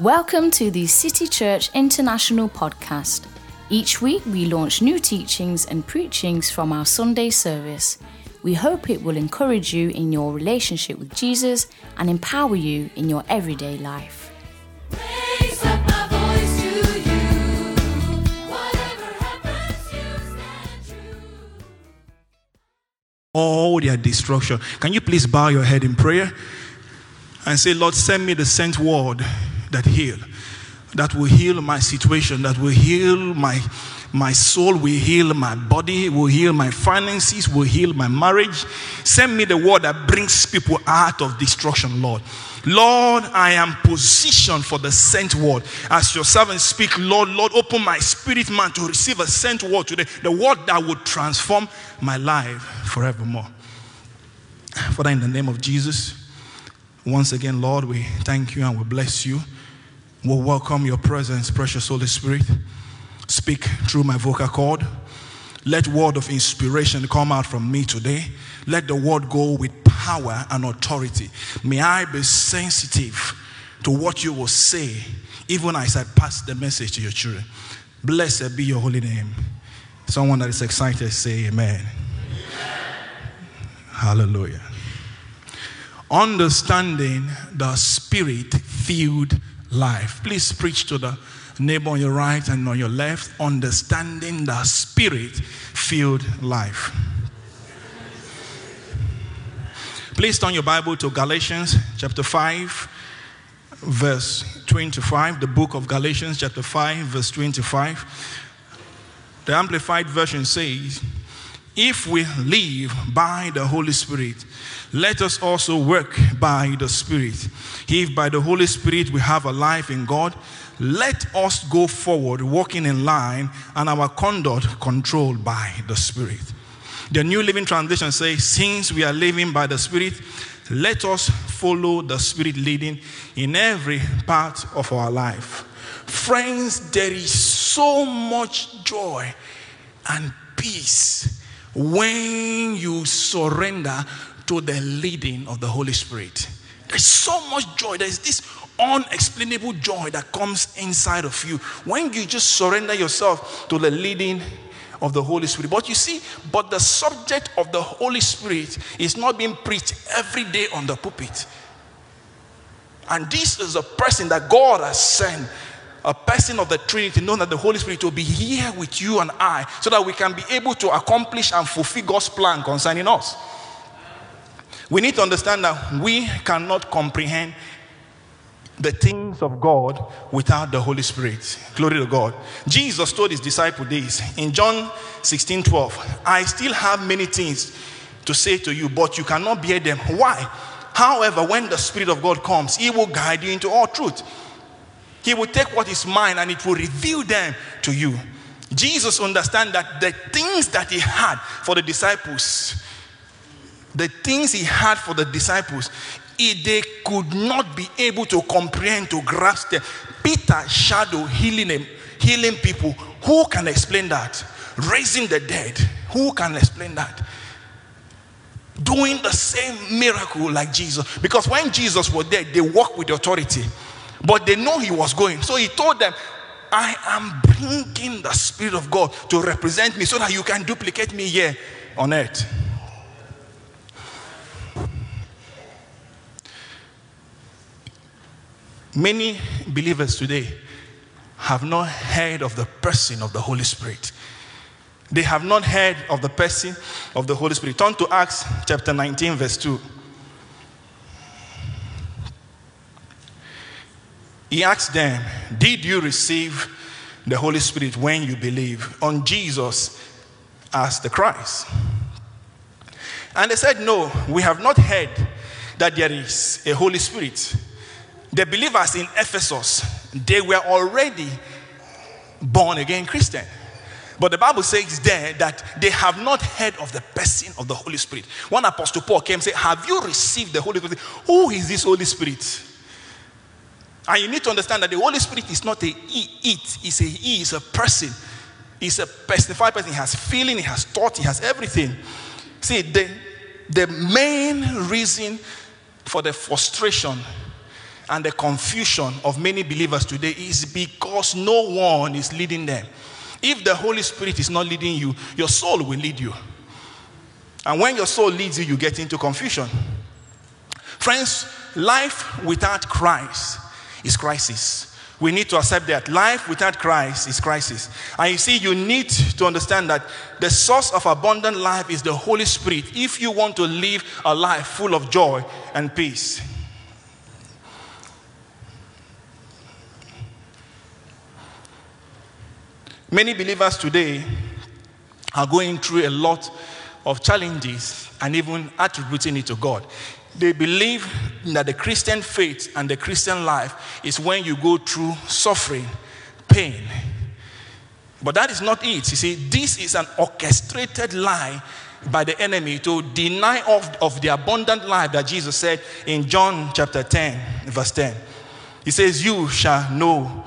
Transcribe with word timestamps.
Welcome 0.00 0.50
to 0.52 0.70
the 0.70 0.86
City 0.86 1.26
Church 1.26 1.68
International 1.74 2.48
podcast. 2.48 3.26
Each 3.68 4.00
week 4.00 4.24
we 4.24 4.46
launch 4.46 4.80
new 4.80 4.98
teachings 4.98 5.66
and 5.66 5.86
preachings 5.86 6.50
from 6.50 6.72
our 6.72 6.86
Sunday 6.86 7.28
service. 7.28 7.98
We 8.42 8.54
hope 8.54 8.88
it 8.88 9.02
will 9.02 9.18
encourage 9.18 9.74
you 9.74 9.90
in 9.90 10.10
your 10.10 10.32
relationship 10.32 10.98
with 10.98 11.14
Jesus 11.14 11.66
and 11.98 12.08
empower 12.08 12.56
you 12.56 12.88
in 12.96 13.10
your 13.10 13.24
everyday 13.28 13.76
life. 13.76 14.32
Raise 14.90 15.62
up 15.66 15.86
my 15.86 16.08
voice 16.08 16.62
to 16.62 17.00
you. 17.00 17.20
Whatever 18.48 19.12
happens, 19.22 19.92
you 19.92 20.00
stand 20.32 20.86
true. 20.88 21.20
all 23.34 23.78
their 23.82 23.98
destruction. 23.98 24.60
Can 24.80 24.94
you 24.94 25.02
please 25.02 25.26
bow 25.26 25.48
your 25.48 25.64
head 25.64 25.84
in 25.84 25.94
prayer 25.94 26.32
and 27.44 27.60
say, 27.60 27.74
Lord, 27.74 27.92
send 27.92 28.24
me 28.24 28.32
the 28.32 28.46
sent 28.46 28.78
word 28.78 29.22
that 29.70 29.86
heal, 29.86 30.16
that 30.94 31.14
will 31.14 31.24
heal 31.24 31.60
my 31.60 31.78
situation, 31.78 32.42
that 32.42 32.58
will 32.58 32.68
heal 32.68 33.16
my 33.16 33.60
my 34.12 34.32
soul, 34.32 34.72
will 34.72 34.86
heal 34.86 35.32
my 35.34 35.54
body, 35.54 36.08
will 36.08 36.26
heal 36.26 36.52
my 36.52 36.70
finances, 36.70 37.48
will 37.48 37.62
heal 37.62 37.92
my 37.92 38.08
marriage. 38.08 38.64
Send 39.04 39.36
me 39.36 39.44
the 39.44 39.56
word 39.56 39.82
that 39.82 40.08
brings 40.08 40.46
people 40.46 40.78
out 40.86 41.22
of 41.22 41.38
destruction, 41.38 42.02
Lord. 42.02 42.22
Lord, 42.66 43.24
I 43.24 43.52
am 43.52 43.76
positioned 43.84 44.64
for 44.64 44.78
the 44.78 44.92
sent 44.92 45.34
word. 45.34 45.62
As 45.90 46.14
your 46.14 46.24
servant 46.24 46.60
speak, 46.60 46.98
Lord, 46.98 47.28
Lord, 47.28 47.52
open 47.54 47.82
my 47.82 47.98
spirit 47.98 48.50
man 48.50 48.72
to 48.72 48.86
receive 48.86 49.20
a 49.20 49.26
sent 49.26 49.62
word 49.62 49.86
today. 49.86 50.04
The 50.22 50.32
word 50.32 50.58
that 50.66 50.84
would 50.84 51.04
transform 51.06 51.68
my 52.00 52.16
life 52.16 52.60
forevermore. 52.86 53.46
Father, 54.92 55.10
in 55.10 55.20
the 55.20 55.28
name 55.28 55.48
of 55.48 55.60
Jesus, 55.60 56.14
once 57.06 57.32
again, 57.32 57.60
Lord, 57.60 57.84
we 57.84 58.02
thank 58.24 58.56
you 58.56 58.64
and 58.64 58.76
we 58.76 58.84
bless 58.84 59.24
you. 59.24 59.40
We 60.22 60.36
welcome 60.36 60.84
your 60.84 60.98
presence, 60.98 61.50
precious 61.50 61.88
Holy 61.88 62.06
Spirit. 62.06 62.42
Speak 63.26 63.64
through 63.88 64.04
my 64.04 64.18
vocal 64.18 64.48
cord. 64.48 64.86
Let 65.64 65.88
word 65.88 66.18
of 66.18 66.28
inspiration 66.28 67.08
come 67.08 67.32
out 67.32 67.46
from 67.46 67.70
me 67.70 67.84
today. 67.84 68.24
Let 68.66 68.86
the 68.86 68.94
word 68.94 69.30
go 69.30 69.52
with 69.52 69.72
power 69.84 70.44
and 70.50 70.66
authority. 70.66 71.30
May 71.64 71.80
I 71.80 72.04
be 72.04 72.22
sensitive 72.22 73.34
to 73.84 73.90
what 73.90 74.22
you 74.22 74.34
will 74.34 74.46
say, 74.46 74.94
even 75.48 75.74
as 75.74 75.96
I 75.96 76.04
pass 76.04 76.42
the 76.42 76.54
message 76.54 76.92
to 76.92 77.00
your 77.00 77.12
children. 77.12 77.44
Blessed 78.04 78.54
be 78.58 78.64
your 78.64 78.80
holy 78.80 79.00
name. 79.00 79.34
Someone 80.06 80.40
that 80.40 80.50
is 80.50 80.60
excited, 80.60 81.10
say 81.14 81.46
amen. 81.46 81.82
Hallelujah. 83.90 84.60
Understanding 86.10 87.26
the 87.54 87.74
spirit 87.76 88.52
filled 88.52 89.40
life. 89.70 90.20
Please 90.22 90.52
preach 90.52 90.86
to 90.86 90.98
the 90.98 91.18
neighbor 91.58 91.90
on 91.90 92.00
your 92.00 92.12
right 92.12 92.46
and 92.48 92.68
on 92.68 92.78
your 92.78 92.88
left. 92.88 93.30
Understanding 93.40 94.44
the 94.44 94.64
spirit 94.64 95.36
filled 95.36 96.24
life. 96.42 96.94
Please 100.14 100.38
turn 100.38 100.52
your 100.52 100.62
Bible 100.62 100.96
to 100.98 101.10
Galatians 101.10 101.76
chapter 101.96 102.22
5, 102.22 102.88
verse 103.76 104.44
25. 104.66 105.40
The 105.40 105.46
book 105.46 105.74
of 105.74 105.86
Galatians, 105.86 106.38
chapter 106.38 106.62
5, 106.62 107.06
verse 107.06 107.30
25. 107.30 108.04
The 109.46 109.54
Amplified 109.54 110.10
Version 110.10 110.44
says, 110.44 111.02
If 111.74 112.06
we 112.06 112.26
live 112.44 112.92
by 113.14 113.50
the 113.54 113.66
Holy 113.66 113.92
Spirit, 113.92 114.44
let 114.92 115.22
us 115.22 115.40
also 115.42 115.78
work 115.78 116.18
by 116.38 116.74
the 116.78 116.88
Spirit. 116.88 117.48
If 117.88 118.14
by 118.14 118.28
the 118.28 118.40
Holy 118.40 118.66
Spirit 118.66 119.10
we 119.10 119.20
have 119.20 119.44
a 119.44 119.52
life 119.52 119.90
in 119.90 120.04
God, 120.04 120.34
let 120.80 121.34
us 121.34 121.62
go 121.68 121.86
forward 121.86 122.40
walking 122.40 122.86
in 122.86 123.04
line 123.04 123.50
and 123.76 123.88
our 123.88 124.08
conduct 124.08 124.80
controlled 124.80 125.44
by 125.44 125.72
the 125.86 125.96
Spirit. 125.96 126.40
The 127.12 127.22
New 127.22 127.42
Living 127.42 127.64
Translation 127.64 128.12
says, 128.12 128.44
Since 128.44 128.92
we 128.92 129.04
are 129.04 129.12
living 129.12 129.52
by 129.52 129.66
the 129.66 129.78
Spirit, 129.78 130.14
let 130.70 131.04
us 131.04 131.28
follow 131.28 132.02
the 132.02 132.18
Spirit 132.18 132.56
leading 132.56 133.00
in 133.36 133.56
every 133.56 134.00
part 134.26 134.64
of 134.74 134.92
our 134.92 135.10
life. 135.10 135.66
Friends, 136.06 136.90
there 136.90 137.12
is 137.12 137.30
so 137.30 138.04
much 138.04 138.84
joy 138.84 139.32
and 140.08 140.32
peace 140.56 141.42
when 141.74 142.76
you 142.76 143.04
surrender 143.04 144.04
to 144.50 144.60
the 144.60 144.80
leading 144.80 145.46
of 145.46 145.60
the 145.60 145.66
Holy 145.68 145.92
Spirit. 145.92 146.48
There's 146.88 147.06
so 147.06 147.48
much 147.50 147.76
joy. 147.76 147.98
There's 147.98 148.18
this 148.18 148.42
unexplainable 148.80 149.74
joy 149.74 150.10
that 150.10 150.32
comes 150.32 150.76
inside 150.76 151.24
of 151.24 151.44
you 151.48 151.58
when 151.84 152.12
you 152.12 152.26
just 152.26 152.48
surrender 152.56 152.92
yourself 152.92 153.68
to 153.68 153.78
the 153.78 153.92
leading 153.92 154.42
of 155.00 155.12
the 155.12 155.22
Holy 155.22 155.46
Spirit. 155.46 155.70
But 155.70 155.88
you 155.88 155.94
see, 155.94 156.20
but 156.50 156.68
the 156.68 156.80
subject 156.80 157.50
of 157.56 157.70
the 157.70 157.80
Holy 157.80 158.20
Spirit 158.20 158.76
is 158.98 159.16
not 159.16 159.38
being 159.38 159.54
preached 159.54 159.94
every 160.16 160.42
day 160.42 160.66
on 160.74 160.84
the 160.84 160.96
pulpit. 160.96 161.46
And 163.08 163.30
this 163.30 163.60
is 163.60 163.76
a 163.76 163.84
person 163.84 164.28
that 164.30 164.50
God 164.50 164.80
has 164.80 165.00
sent, 165.00 165.48
a 166.04 166.12
person 166.12 166.58
of 166.58 166.68
the 166.68 166.78
Trinity, 166.78 167.20
known 167.20 167.40
as 167.40 167.48
the 167.48 167.56
Holy 167.56 167.78
Spirit, 167.78 168.02
will 168.02 168.10
be 168.10 168.24
here 168.24 168.72
with 168.76 169.00
you 169.00 169.20
and 169.20 169.30
I 169.38 169.64
so 169.80 169.90
that 169.90 170.04
we 170.04 170.12
can 170.12 170.32
be 170.32 170.42
able 170.50 170.74
to 170.74 170.88
accomplish 170.88 171.52
and 171.52 171.68
fulfill 171.68 172.04
God's 172.04 172.28
plan 172.28 172.64
concerning 172.64 173.06
us. 173.06 173.36
We 174.90 175.00
need 175.00 175.14
to 175.14 175.22
understand 175.22 175.64
that 175.64 175.92
we 176.02 176.26
cannot 176.44 176.90
comprehend 176.90 177.54
the 178.78 178.92
things 178.92 179.42
of 179.42 179.60
God 179.60 180.02
without 180.32 180.72
the 180.72 180.80
Holy 180.80 181.02
Spirit. 181.02 181.58
Glory 181.76 181.98
to 181.98 182.06
God. 182.06 182.34
Jesus 182.66 183.12
told 183.12 183.30
his 183.30 183.40
disciple 183.40 183.84
this 183.84 184.36
in 184.36 184.52
John 184.52 184.90
16 185.22 185.62
12. 185.62 186.20
I 186.26 186.42
still 186.44 186.72
have 186.72 187.06
many 187.06 187.26
things 187.26 187.76
to 188.24 188.34
say 188.34 188.58
to 188.58 188.74
you, 188.74 188.88
but 188.88 189.18
you 189.18 189.24
cannot 189.24 189.62
bear 189.62 189.80
them. 189.80 189.98
Why? 189.98 190.36
However, 190.94 191.46
when 191.46 191.68
the 191.68 191.78
Spirit 191.78 192.08
of 192.08 192.22
God 192.22 192.42
comes, 192.42 192.76
He 192.76 192.90
will 192.90 193.06
guide 193.06 193.42
you 193.42 193.52
into 193.52 193.70
all 193.70 193.86
truth. 193.86 194.22
He 195.22 195.34
will 195.34 195.46
take 195.46 195.74
what 195.76 195.90
is 195.90 196.06
mine 196.06 196.38
and 196.38 196.50
it 196.50 196.64
will 196.64 196.74
reveal 196.74 197.22
them 197.22 197.54
to 197.82 197.92
you. 197.92 198.18
Jesus 198.74 199.20
understand 199.20 199.72
that 199.72 200.00
the 200.00 200.12
things 200.32 200.68
that 200.68 200.90
he 200.90 201.00
had 201.00 201.36
for 201.64 201.74
the 201.74 201.82
disciples, 201.82 202.82
the 203.94 204.08
things 204.08 204.52
he 204.52 204.64
had 204.64 204.98
for 204.98 205.14
the 205.14 205.24
disciples, 205.24 205.90
it, 206.38 206.64
they 206.64 206.82
could 207.04 207.34
not 207.34 207.76
be 207.76 207.88
able 207.98 208.24
to 208.26 208.40
comprehend, 208.42 209.10
to 209.10 209.20
grasp 209.22 209.70
them. 209.70 209.82
Peter 210.22 210.68
shadow 210.68 211.24
healing 211.24 211.68
them, 211.68 211.86
healing 212.18 212.54
people. 212.56 212.92
Who 213.24 213.44
can 213.46 213.68
explain 213.68 214.08
that? 214.08 214.44
Raising 214.90 215.26
the 215.26 215.40
dead. 215.40 215.76
Who 216.12 216.32
can 216.32 216.56
explain 216.56 216.94
that? 216.94 217.22
Doing 218.82 219.20
the 219.22 219.32
same 219.32 219.98
miracle 219.98 220.50
like 220.50 220.72
Jesus. 220.72 221.18
Because 221.18 221.46
when 221.46 221.70
Jesus 221.70 222.12
was 222.12 222.28
there, 222.30 222.44
they 222.44 222.60
walked 222.62 222.96
with 222.96 223.10
authority. 223.10 223.64
But 224.24 224.46
they 224.46 224.56
know 224.56 224.78
he 224.78 224.90
was 224.90 225.12
going. 225.12 225.42
So 225.42 225.56
he 225.56 225.68
told 225.68 225.98
them, 225.98 226.14
I 226.72 226.94
am 227.06 227.40
bringing 227.42 228.22
the 228.22 228.32
Spirit 228.32 228.74
of 228.74 228.90
God 228.90 229.12
to 229.28 229.42
represent 229.42 229.98
me 229.98 230.04
so 230.04 230.18
that 230.18 230.32
you 230.32 230.42
can 230.42 230.62
duplicate 230.62 231.12
me 231.12 231.26
here 231.26 231.56
on 231.98 232.12
earth. 232.12 232.59
Many 238.94 239.38
believers 239.68 240.16
today 240.16 240.46
have 241.36 241.62
not 241.62 241.88
heard 241.88 242.42
of 242.42 242.56
the 242.56 242.66
person 242.66 243.22
of 243.22 243.32
the 243.32 243.40
Holy 243.40 243.64
Spirit. 243.64 244.12
They 245.12 245.22
have 245.22 245.44
not 245.44 245.64
heard 245.64 245.96
of 246.08 246.22
the 246.22 246.28
person 246.28 246.76
of 247.14 247.26
the 247.26 247.34
Holy 247.34 247.54
Spirit. 247.54 247.78
Turn 247.78 247.94
to 247.94 248.08
Acts 248.10 248.44
chapter 248.66 248.92
19, 248.92 249.34
verse 249.34 249.56
2. 249.56 249.80
He 254.50 254.64
asked 254.64 254.92
them, 254.92 255.22
Did 255.56 255.84
you 255.84 256.00
receive 256.00 256.68
the 257.26 257.36
Holy 257.36 257.60
Spirit 257.60 257.96
when 257.96 258.24
you 258.24 258.36
believe 258.36 259.00
on 259.02 259.24
Jesus 259.24 259.98
as 260.72 261.00
the 261.00 261.08
Christ? 261.10 261.68
And 263.36 263.50
they 263.50 263.56
said, 263.56 263.80
No, 263.80 264.10
we 264.28 264.42
have 264.42 264.60
not 264.60 264.76
heard 264.76 265.10
that 265.78 265.94
there 265.94 266.10
is 266.10 266.62
a 266.66 266.72
Holy 266.72 266.98
Spirit. 266.98 267.56
The 268.32 268.46
believers 268.46 268.94
in 268.94 269.06
Ephesus, 269.16 269.82
they 270.12 270.40
were 270.40 270.56
already 270.56 271.28
born 272.40 272.78
again 272.78 273.06
Christian. 273.06 273.44
But 274.18 274.32
the 274.32 274.38
Bible 274.38 274.62
says 274.62 275.00
there 275.00 275.32
that 275.34 275.64
they 275.80 275.90
have 275.90 276.22
not 276.22 276.42
heard 276.42 276.76
of 276.76 276.92
the 276.92 277.00
person 277.14 277.54
of 277.58 277.66
the 277.66 277.74
Holy 277.74 277.96
Spirit. 277.96 278.26
One 278.50 278.64
apostle 278.66 279.00
Paul 279.02 279.22
came 279.22 279.34
and 279.34 279.42
said, 279.42 279.54
Have 279.54 279.86
you 279.88 280.00
received 280.02 280.52
the 280.52 280.60
Holy 280.60 280.78
Spirit? 280.78 280.98
Who 281.26 281.50
is 281.50 281.68
this 281.68 281.84
Holy 281.84 282.04
Spirit? 282.04 282.62
And 284.06 284.22
you 284.22 284.28
need 284.28 284.44
to 284.44 284.50
understand 284.50 284.82
that 284.82 284.90
the 284.90 284.98
Holy 284.98 285.18
Spirit 285.18 285.50
is 285.50 285.64
not 285.64 285.82
a 285.82 285.86
he, 285.86 286.50
it, 286.50 286.78
it's 286.82 287.00
a 287.00 287.04
he, 287.04 287.40
is 287.40 287.54
a 287.54 287.60
person. 287.60 288.10
He's 288.78 288.98
a 288.98 289.06
personified 289.06 289.72
person. 289.72 289.90
He 289.90 289.96
has 289.96 290.14
feeling, 290.14 290.58
he 290.58 290.62
has 290.64 290.84
thought, 290.84 291.16
he 291.16 291.24
has 291.24 291.40
everything. 291.40 291.96
See, 292.60 292.82
the, 292.82 293.08
the 293.70 293.86
main 293.86 294.88
reason 294.88 295.38
for 296.04 296.20
the 296.20 296.32
frustration 296.32 297.18
and 298.10 298.24
the 298.24 298.32
confusion 298.32 299.14
of 299.24 299.40
many 299.40 299.62
believers 299.62 300.04
today 300.04 300.34
is 300.36 300.64
because 300.64 301.36
no 301.36 301.70
one 301.70 302.16
is 302.16 302.32
leading 302.32 302.66
them. 302.66 302.84
If 303.40 303.64
the 303.64 303.74
Holy 303.74 304.02
Spirit 304.02 304.40
is 304.40 304.50
not 304.50 304.66
leading 304.66 304.96
you, 304.96 305.14
your 305.36 305.48
soul 305.48 305.78
will 305.78 305.98
lead 305.98 306.18
you. 306.18 306.34
And 307.64 307.80
when 307.80 307.96
your 307.96 308.06
soul 308.06 308.30
leads 308.30 308.58
you, 308.58 308.64
you 308.64 308.76
get 308.76 308.98
into 308.98 309.16
confusion. 309.16 309.68
Friends, 310.98 311.46
life 311.76 312.44
without 312.44 312.86
Christ 312.88 313.60
is 314.04 314.16
crisis. 314.16 314.98
We 315.20 315.30
need 315.30 315.48
to 315.50 315.58
accept 315.58 315.86
that 315.86 316.08
life 316.08 316.48
without 316.48 316.78
Christ 316.78 317.28
is 317.28 317.38
crisis. 317.38 317.90
And 318.18 318.32
you 318.32 318.38
see, 318.38 318.56
you 318.56 318.74
need 318.74 319.10
to 319.10 319.46
understand 319.46 319.88
that 319.90 320.02
the 320.40 320.50
source 320.50 320.92
of 320.92 321.06
abundant 321.06 321.58
life 321.58 321.90
is 321.90 322.02
the 322.02 322.14
Holy 322.14 322.46
Spirit 322.46 322.96
if 322.96 323.20
you 323.20 323.30
want 323.30 323.54
to 323.56 323.62
live 323.62 324.02
a 324.24 324.34
life 324.34 324.66
full 324.66 324.94
of 324.94 325.10
joy 325.10 325.44
and 325.74 325.94
peace. 325.94 326.49
Many 333.12 333.34
believers 333.34 333.76
today 333.76 334.22
are 335.34 335.46
going 335.46 335.78
through 335.78 336.06
a 336.06 336.10
lot 336.10 336.48
of 337.04 337.20
challenges 337.20 338.08
and 338.20 338.36
even 338.36 338.70
attributing 338.78 339.36
it 339.36 339.46
to 339.46 339.56
God. 339.56 339.84
They 340.38 340.52
believe 340.52 341.08
that 341.46 341.66
the 341.66 341.74
Christian 341.74 342.22
faith 342.22 342.72
and 342.76 342.88
the 342.88 342.96
Christian 342.96 343.44
life 343.44 344.00
is 344.04 344.20
when 344.20 344.44
you 344.44 344.56
go 344.56 344.76
through 344.76 345.14
suffering, 345.26 345.86
pain. 346.48 346.84
But 348.22 348.36
that 348.36 348.50
is 348.50 348.60
not 348.60 348.84
it. 348.84 349.10
You 349.10 349.16
see, 349.16 349.34
this 349.34 349.78
is 349.78 349.96
an 349.96 350.06
orchestrated 350.16 351.12
lie 351.12 351.60
by 352.12 352.22
the 352.22 352.40
enemy 352.40 352.78
to 352.78 353.02
deny 353.02 353.60
of, 353.66 353.96
of 354.00 354.20
the 354.20 354.28
abundant 354.28 354.86
life 354.88 355.10
that 355.12 355.26
Jesus 355.26 355.56
said 355.56 355.80
in 356.06 356.28
John 356.28 356.70
chapter 356.74 357.02
10, 357.02 357.70
verse 357.70 357.90
10. 357.90 358.14
He 358.84 358.92
says, 358.92 359.24
You 359.24 359.48
shall 359.48 359.90
know. 359.90 360.44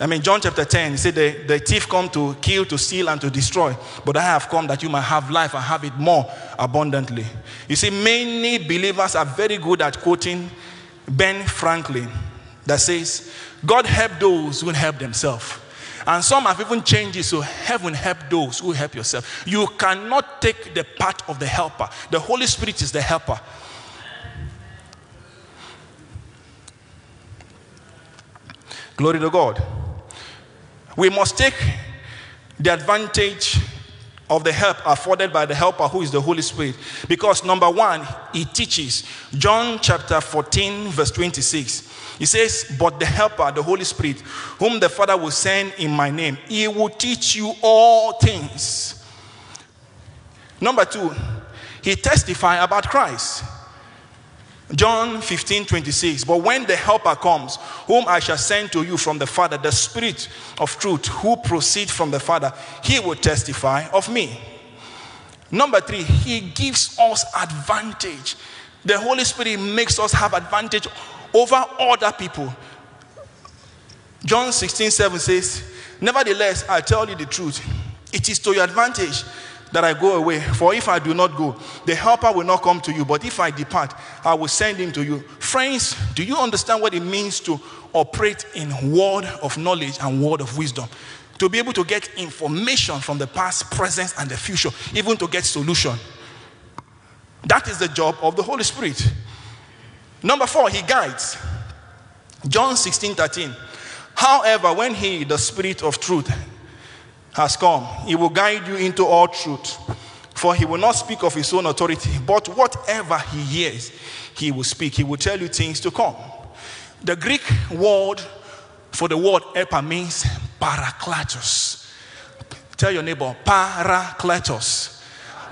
I 0.00 0.06
mean, 0.06 0.22
John 0.22 0.40
chapter 0.40 0.64
10, 0.64 0.92
he 0.92 0.96
said, 0.96 1.14
the, 1.14 1.44
the 1.46 1.58
thief 1.58 1.86
come 1.86 2.08
to 2.08 2.34
kill, 2.40 2.64
to 2.64 2.78
steal, 2.78 3.10
and 3.10 3.20
to 3.20 3.28
destroy. 3.28 3.76
But 4.02 4.16
I 4.16 4.22
have 4.22 4.48
come 4.48 4.66
that 4.68 4.82
you 4.82 4.88
might 4.88 5.02
have 5.02 5.30
life 5.30 5.52
and 5.52 5.62
have 5.62 5.84
it 5.84 5.94
more 5.96 6.24
abundantly. 6.58 7.26
You 7.68 7.76
see, 7.76 7.90
many 7.90 8.56
believers 8.56 9.14
are 9.14 9.26
very 9.26 9.58
good 9.58 9.82
at 9.82 9.98
quoting 9.98 10.50
Ben 11.06 11.46
Franklin 11.46 12.08
that 12.64 12.80
says, 12.80 13.30
God 13.66 13.84
help 13.84 14.12
those 14.18 14.62
who 14.62 14.70
help 14.70 14.98
themselves. 14.98 15.58
And 16.06 16.24
some 16.24 16.44
have 16.44 16.58
even 16.62 16.82
changed 16.82 17.18
it 17.18 17.24
so 17.24 17.42
heaven 17.42 17.92
help 17.92 18.16
those 18.30 18.60
who 18.60 18.72
help 18.72 18.94
yourself. 18.94 19.44
You 19.46 19.66
cannot 19.78 20.40
take 20.40 20.72
the 20.72 20.84
part 20.98 21.28
of 21.28 21.38
the 21.38 21.46
helper. 21.46 21.90
The 22.10 22.18
Holy 22.18 22.46
Spirit 22.46 22.80
is 22.80 22.90
the 22.90 23.02
helper. 23.02 23.38
Glory 28.96 29.20
to 29.20 29.28
God. 29.28 29.62
We 31.00 31.08
must 31.08 31.38
take 31.38 31.54
the 32.58 32.74
advantage 32.74 33.56
of 34.28 34.44
the 34.44 34.52
help 34.52 34.76
afforded 34.84 35.32
by 35.32 35.46
the 35.46 35.54
helper 35.54 35.88
who 35.88 36.02
is 36.02 36.10
the 36.10 36.20
Holy 36.20 36.42
Spirit. 36.42 36.76
Because 37.08 37.42
number 37.42 37.70
one, 37.70 38.06
he 38.34 38.44
teaches. 38.44 39.04
John 39.32 39.78
chapter 39.80 40.20
14, 40.20 40.88
verse 40.88 41.10
26. 41.10 42.18
He 42.18 42.26
says, 42.26 42.76
But 42.78 43.00
the 43.00 43.06
helper, 43.06 43.50
the 43.50 43.62
Holy 43.62 43.84
Spirit, 43.84 44.20
whom 44.58 44.78
the 44.78 44.90
Father 44.90 45.16
will 45.16 45.30
send 45.30 45.72
in 45.78 45.90
my 45.90 46.10
name, 46.10 46.36
he 46.46 46.68
will 46.68 46.90
teach 46.90 47.34
you 47.34 47.54
all 47.62 48.18
things. 48.18 49.02
Number 50.60 50.84
two, 50.84 51.14
he 51.80 51.96
testify 51.96 52.62
about 52.62 52.90
Christ. 52.90 53.42
John 54.74 55.20
15, 55.20 55.66
26. 55.66 56.24
But 56.24 56.38
when 56.38 56.64
the 56.64 56.76
Helper 56.76 57.16
comes, 57.16 57.56
whom 57.86 58.04
I 58.06 58.20
shall 58.20 58.38
send 58.38 58.70
to 58.72 58.82
you 58.82 58.96
from 58.96 59.18
the 59.18 59.26
Father, 59.26 59.58
the 59.58 59.72
Spirit 59.72 60.28
of 60.58 60.78
truth, 60.78 61.06
who 61.06 61.36
proceeds 61.36 61.90
from 61.90 62.10
the 62.10 62.20
Father, 62.20 62.52
he 62.84 63.00
will 63.00 63.16
testify 63.16 63.86
of 63.88 64.08
me. 64.12 64.38
Number 65.50 65.80
three, 65.80 66.02
he 66.02 66.40
gives 66.40 66.96
us 66.98 67.24
advantage. 67.34 68.36
The 68.84 68.98
Holy 68.98 69.24
Spirit 69.24 69.58
makes 69.58 69.98
us 69.98 70.12
have 70.12 70.34
advantage 70.34 70.86
over 71.34 71.64
other 71.78 72.12
people. 72.12 72.54
John 74.24 74.52
16, 74.52 74.90
7 74.90 75.18
says, 75.18 75.64
Nevertheless, 76.00 76.64
I 76.68 76.80
tell 76.80 77.08
you 77.08 77.16
the 77.16 77.26
truth. 77.26 77.60
It 78.12 78.28
is 78.28 78.38
to 78.40 78.52
your 78.52 78.64
advantage 78.64 79.24
that 79.72 79.84
I 79.84 79.94
go 79.98 80.16
away. 80.16 80.40
For 80.40 80.74
if 80.74 80.88
I 80.88 80.98
do 80.98 81.14
not 81.14 81.36
go, 81.36 81.56
the 81.86 81.94
helper 81.94 82.32
will 82.32 82.44
not 82.44 82.62
come 82.62 82.80
to 82.82 82.92
you. 82.92 83.04
But 83.04 83.24
if 83.24 83.40
I 83.40 83.50
depart, 83.50 83.94
I 84.24 84.34
will 84.34 84.48
send 84.48 84.78
him 84.78 84.92
to 84.92 85.04
you. 85.04 85.20
Friends, 85.38 85.96
do 86.14 86.24
you 86.24 86.36
understand 86.36 86.82
what 86.82 86.94
it 86.94 87.00
means 87.00 87.40
to 87.40 87.60
operate 87.92 88.44
in 88.54 88.70
word 88.92 89.24
of 89.42 89.56
knowledge 89.58 89.98
and 90.00 90.22
word 90.22 90.40
of 90.40 90.56
wisdom? 90.58 90.88
To 91.38 91.48
be 91.48 91.58
able 91.58 91.72
to 91.72 91.84
get 91.84 92.08
information 92.16 93.00
from 93.00 93.18
the 93.18 93.26
past, 93.26 93.70
present, 93.70 94.14
and 94.18 94.28
the 94.30 94.36
future, 94.36 94.70
even 94.94 95.16
to 95.16 95.26
get 95.26 95.44
solution. 95.44 95.94
That 97.44 97.68
is 97.68 97.78
the 97.78 97.88
job 97.88 98.16
of 98.20 98.36
the 98.36 98.42
Holy 98.42 98.64
Spirit. 98.64 99.10
Number 100.22 100.46
four, 100.46 100.68
he 100.68 100.82
guides. 100.82 101.38
John 102.46 102.76
16, 102.76 103.14
13. 103.14 103.54
However, 104.14 104.74
when 104.74 104.94
he, 104.94 105.24
the 105.24 105.38
Spirit 105.38 105.82
of 105.82 105.98
truth, 105.98 106.30
has 107.40 107.56
come, 107.56 107.84
he 108.06 108.14
will 108.14 108.28
guide 108.28 108.66
you 108.68 108.76
into 108.76 109.04
all 109.04 109.26
truth. 109.26 109.78
For 110.34 110.54
he 110.54 110.64
will 110.64 110.78
not 110.78 110.92
speak 110.92 111.22
of 111.22 111.34
his 111.34 111.52
own 111.52 111.66
authority, 111.66 112.10
but 112.26 112.48
whatever 112.48 113.18
he 113.18 113.40
hears, 113.40 113.92
he 114.36 114.50
will 114.50 114.64
speak. 114.64 114.94
He 114.94 115.04
will 115.04 115.16
tell 115.16 115.38
you 115.38 115.48
things 115.48 115.80
to 115.80 115.90
come. 115.90 116.14
The 117.02 117.16
Greek 117.16 117.42
word 117.70 118.20
for 118.92 119.08
the 119.08 119.16
word 119.16 119.42
helper 119.54 119.82
means 119.82 120.24
parakletos. 120.60 121.90
Tell 122.76 122.90
your 122.92 123.02
neighbor, 123.02 123.34
parakletos. 123.44 125.02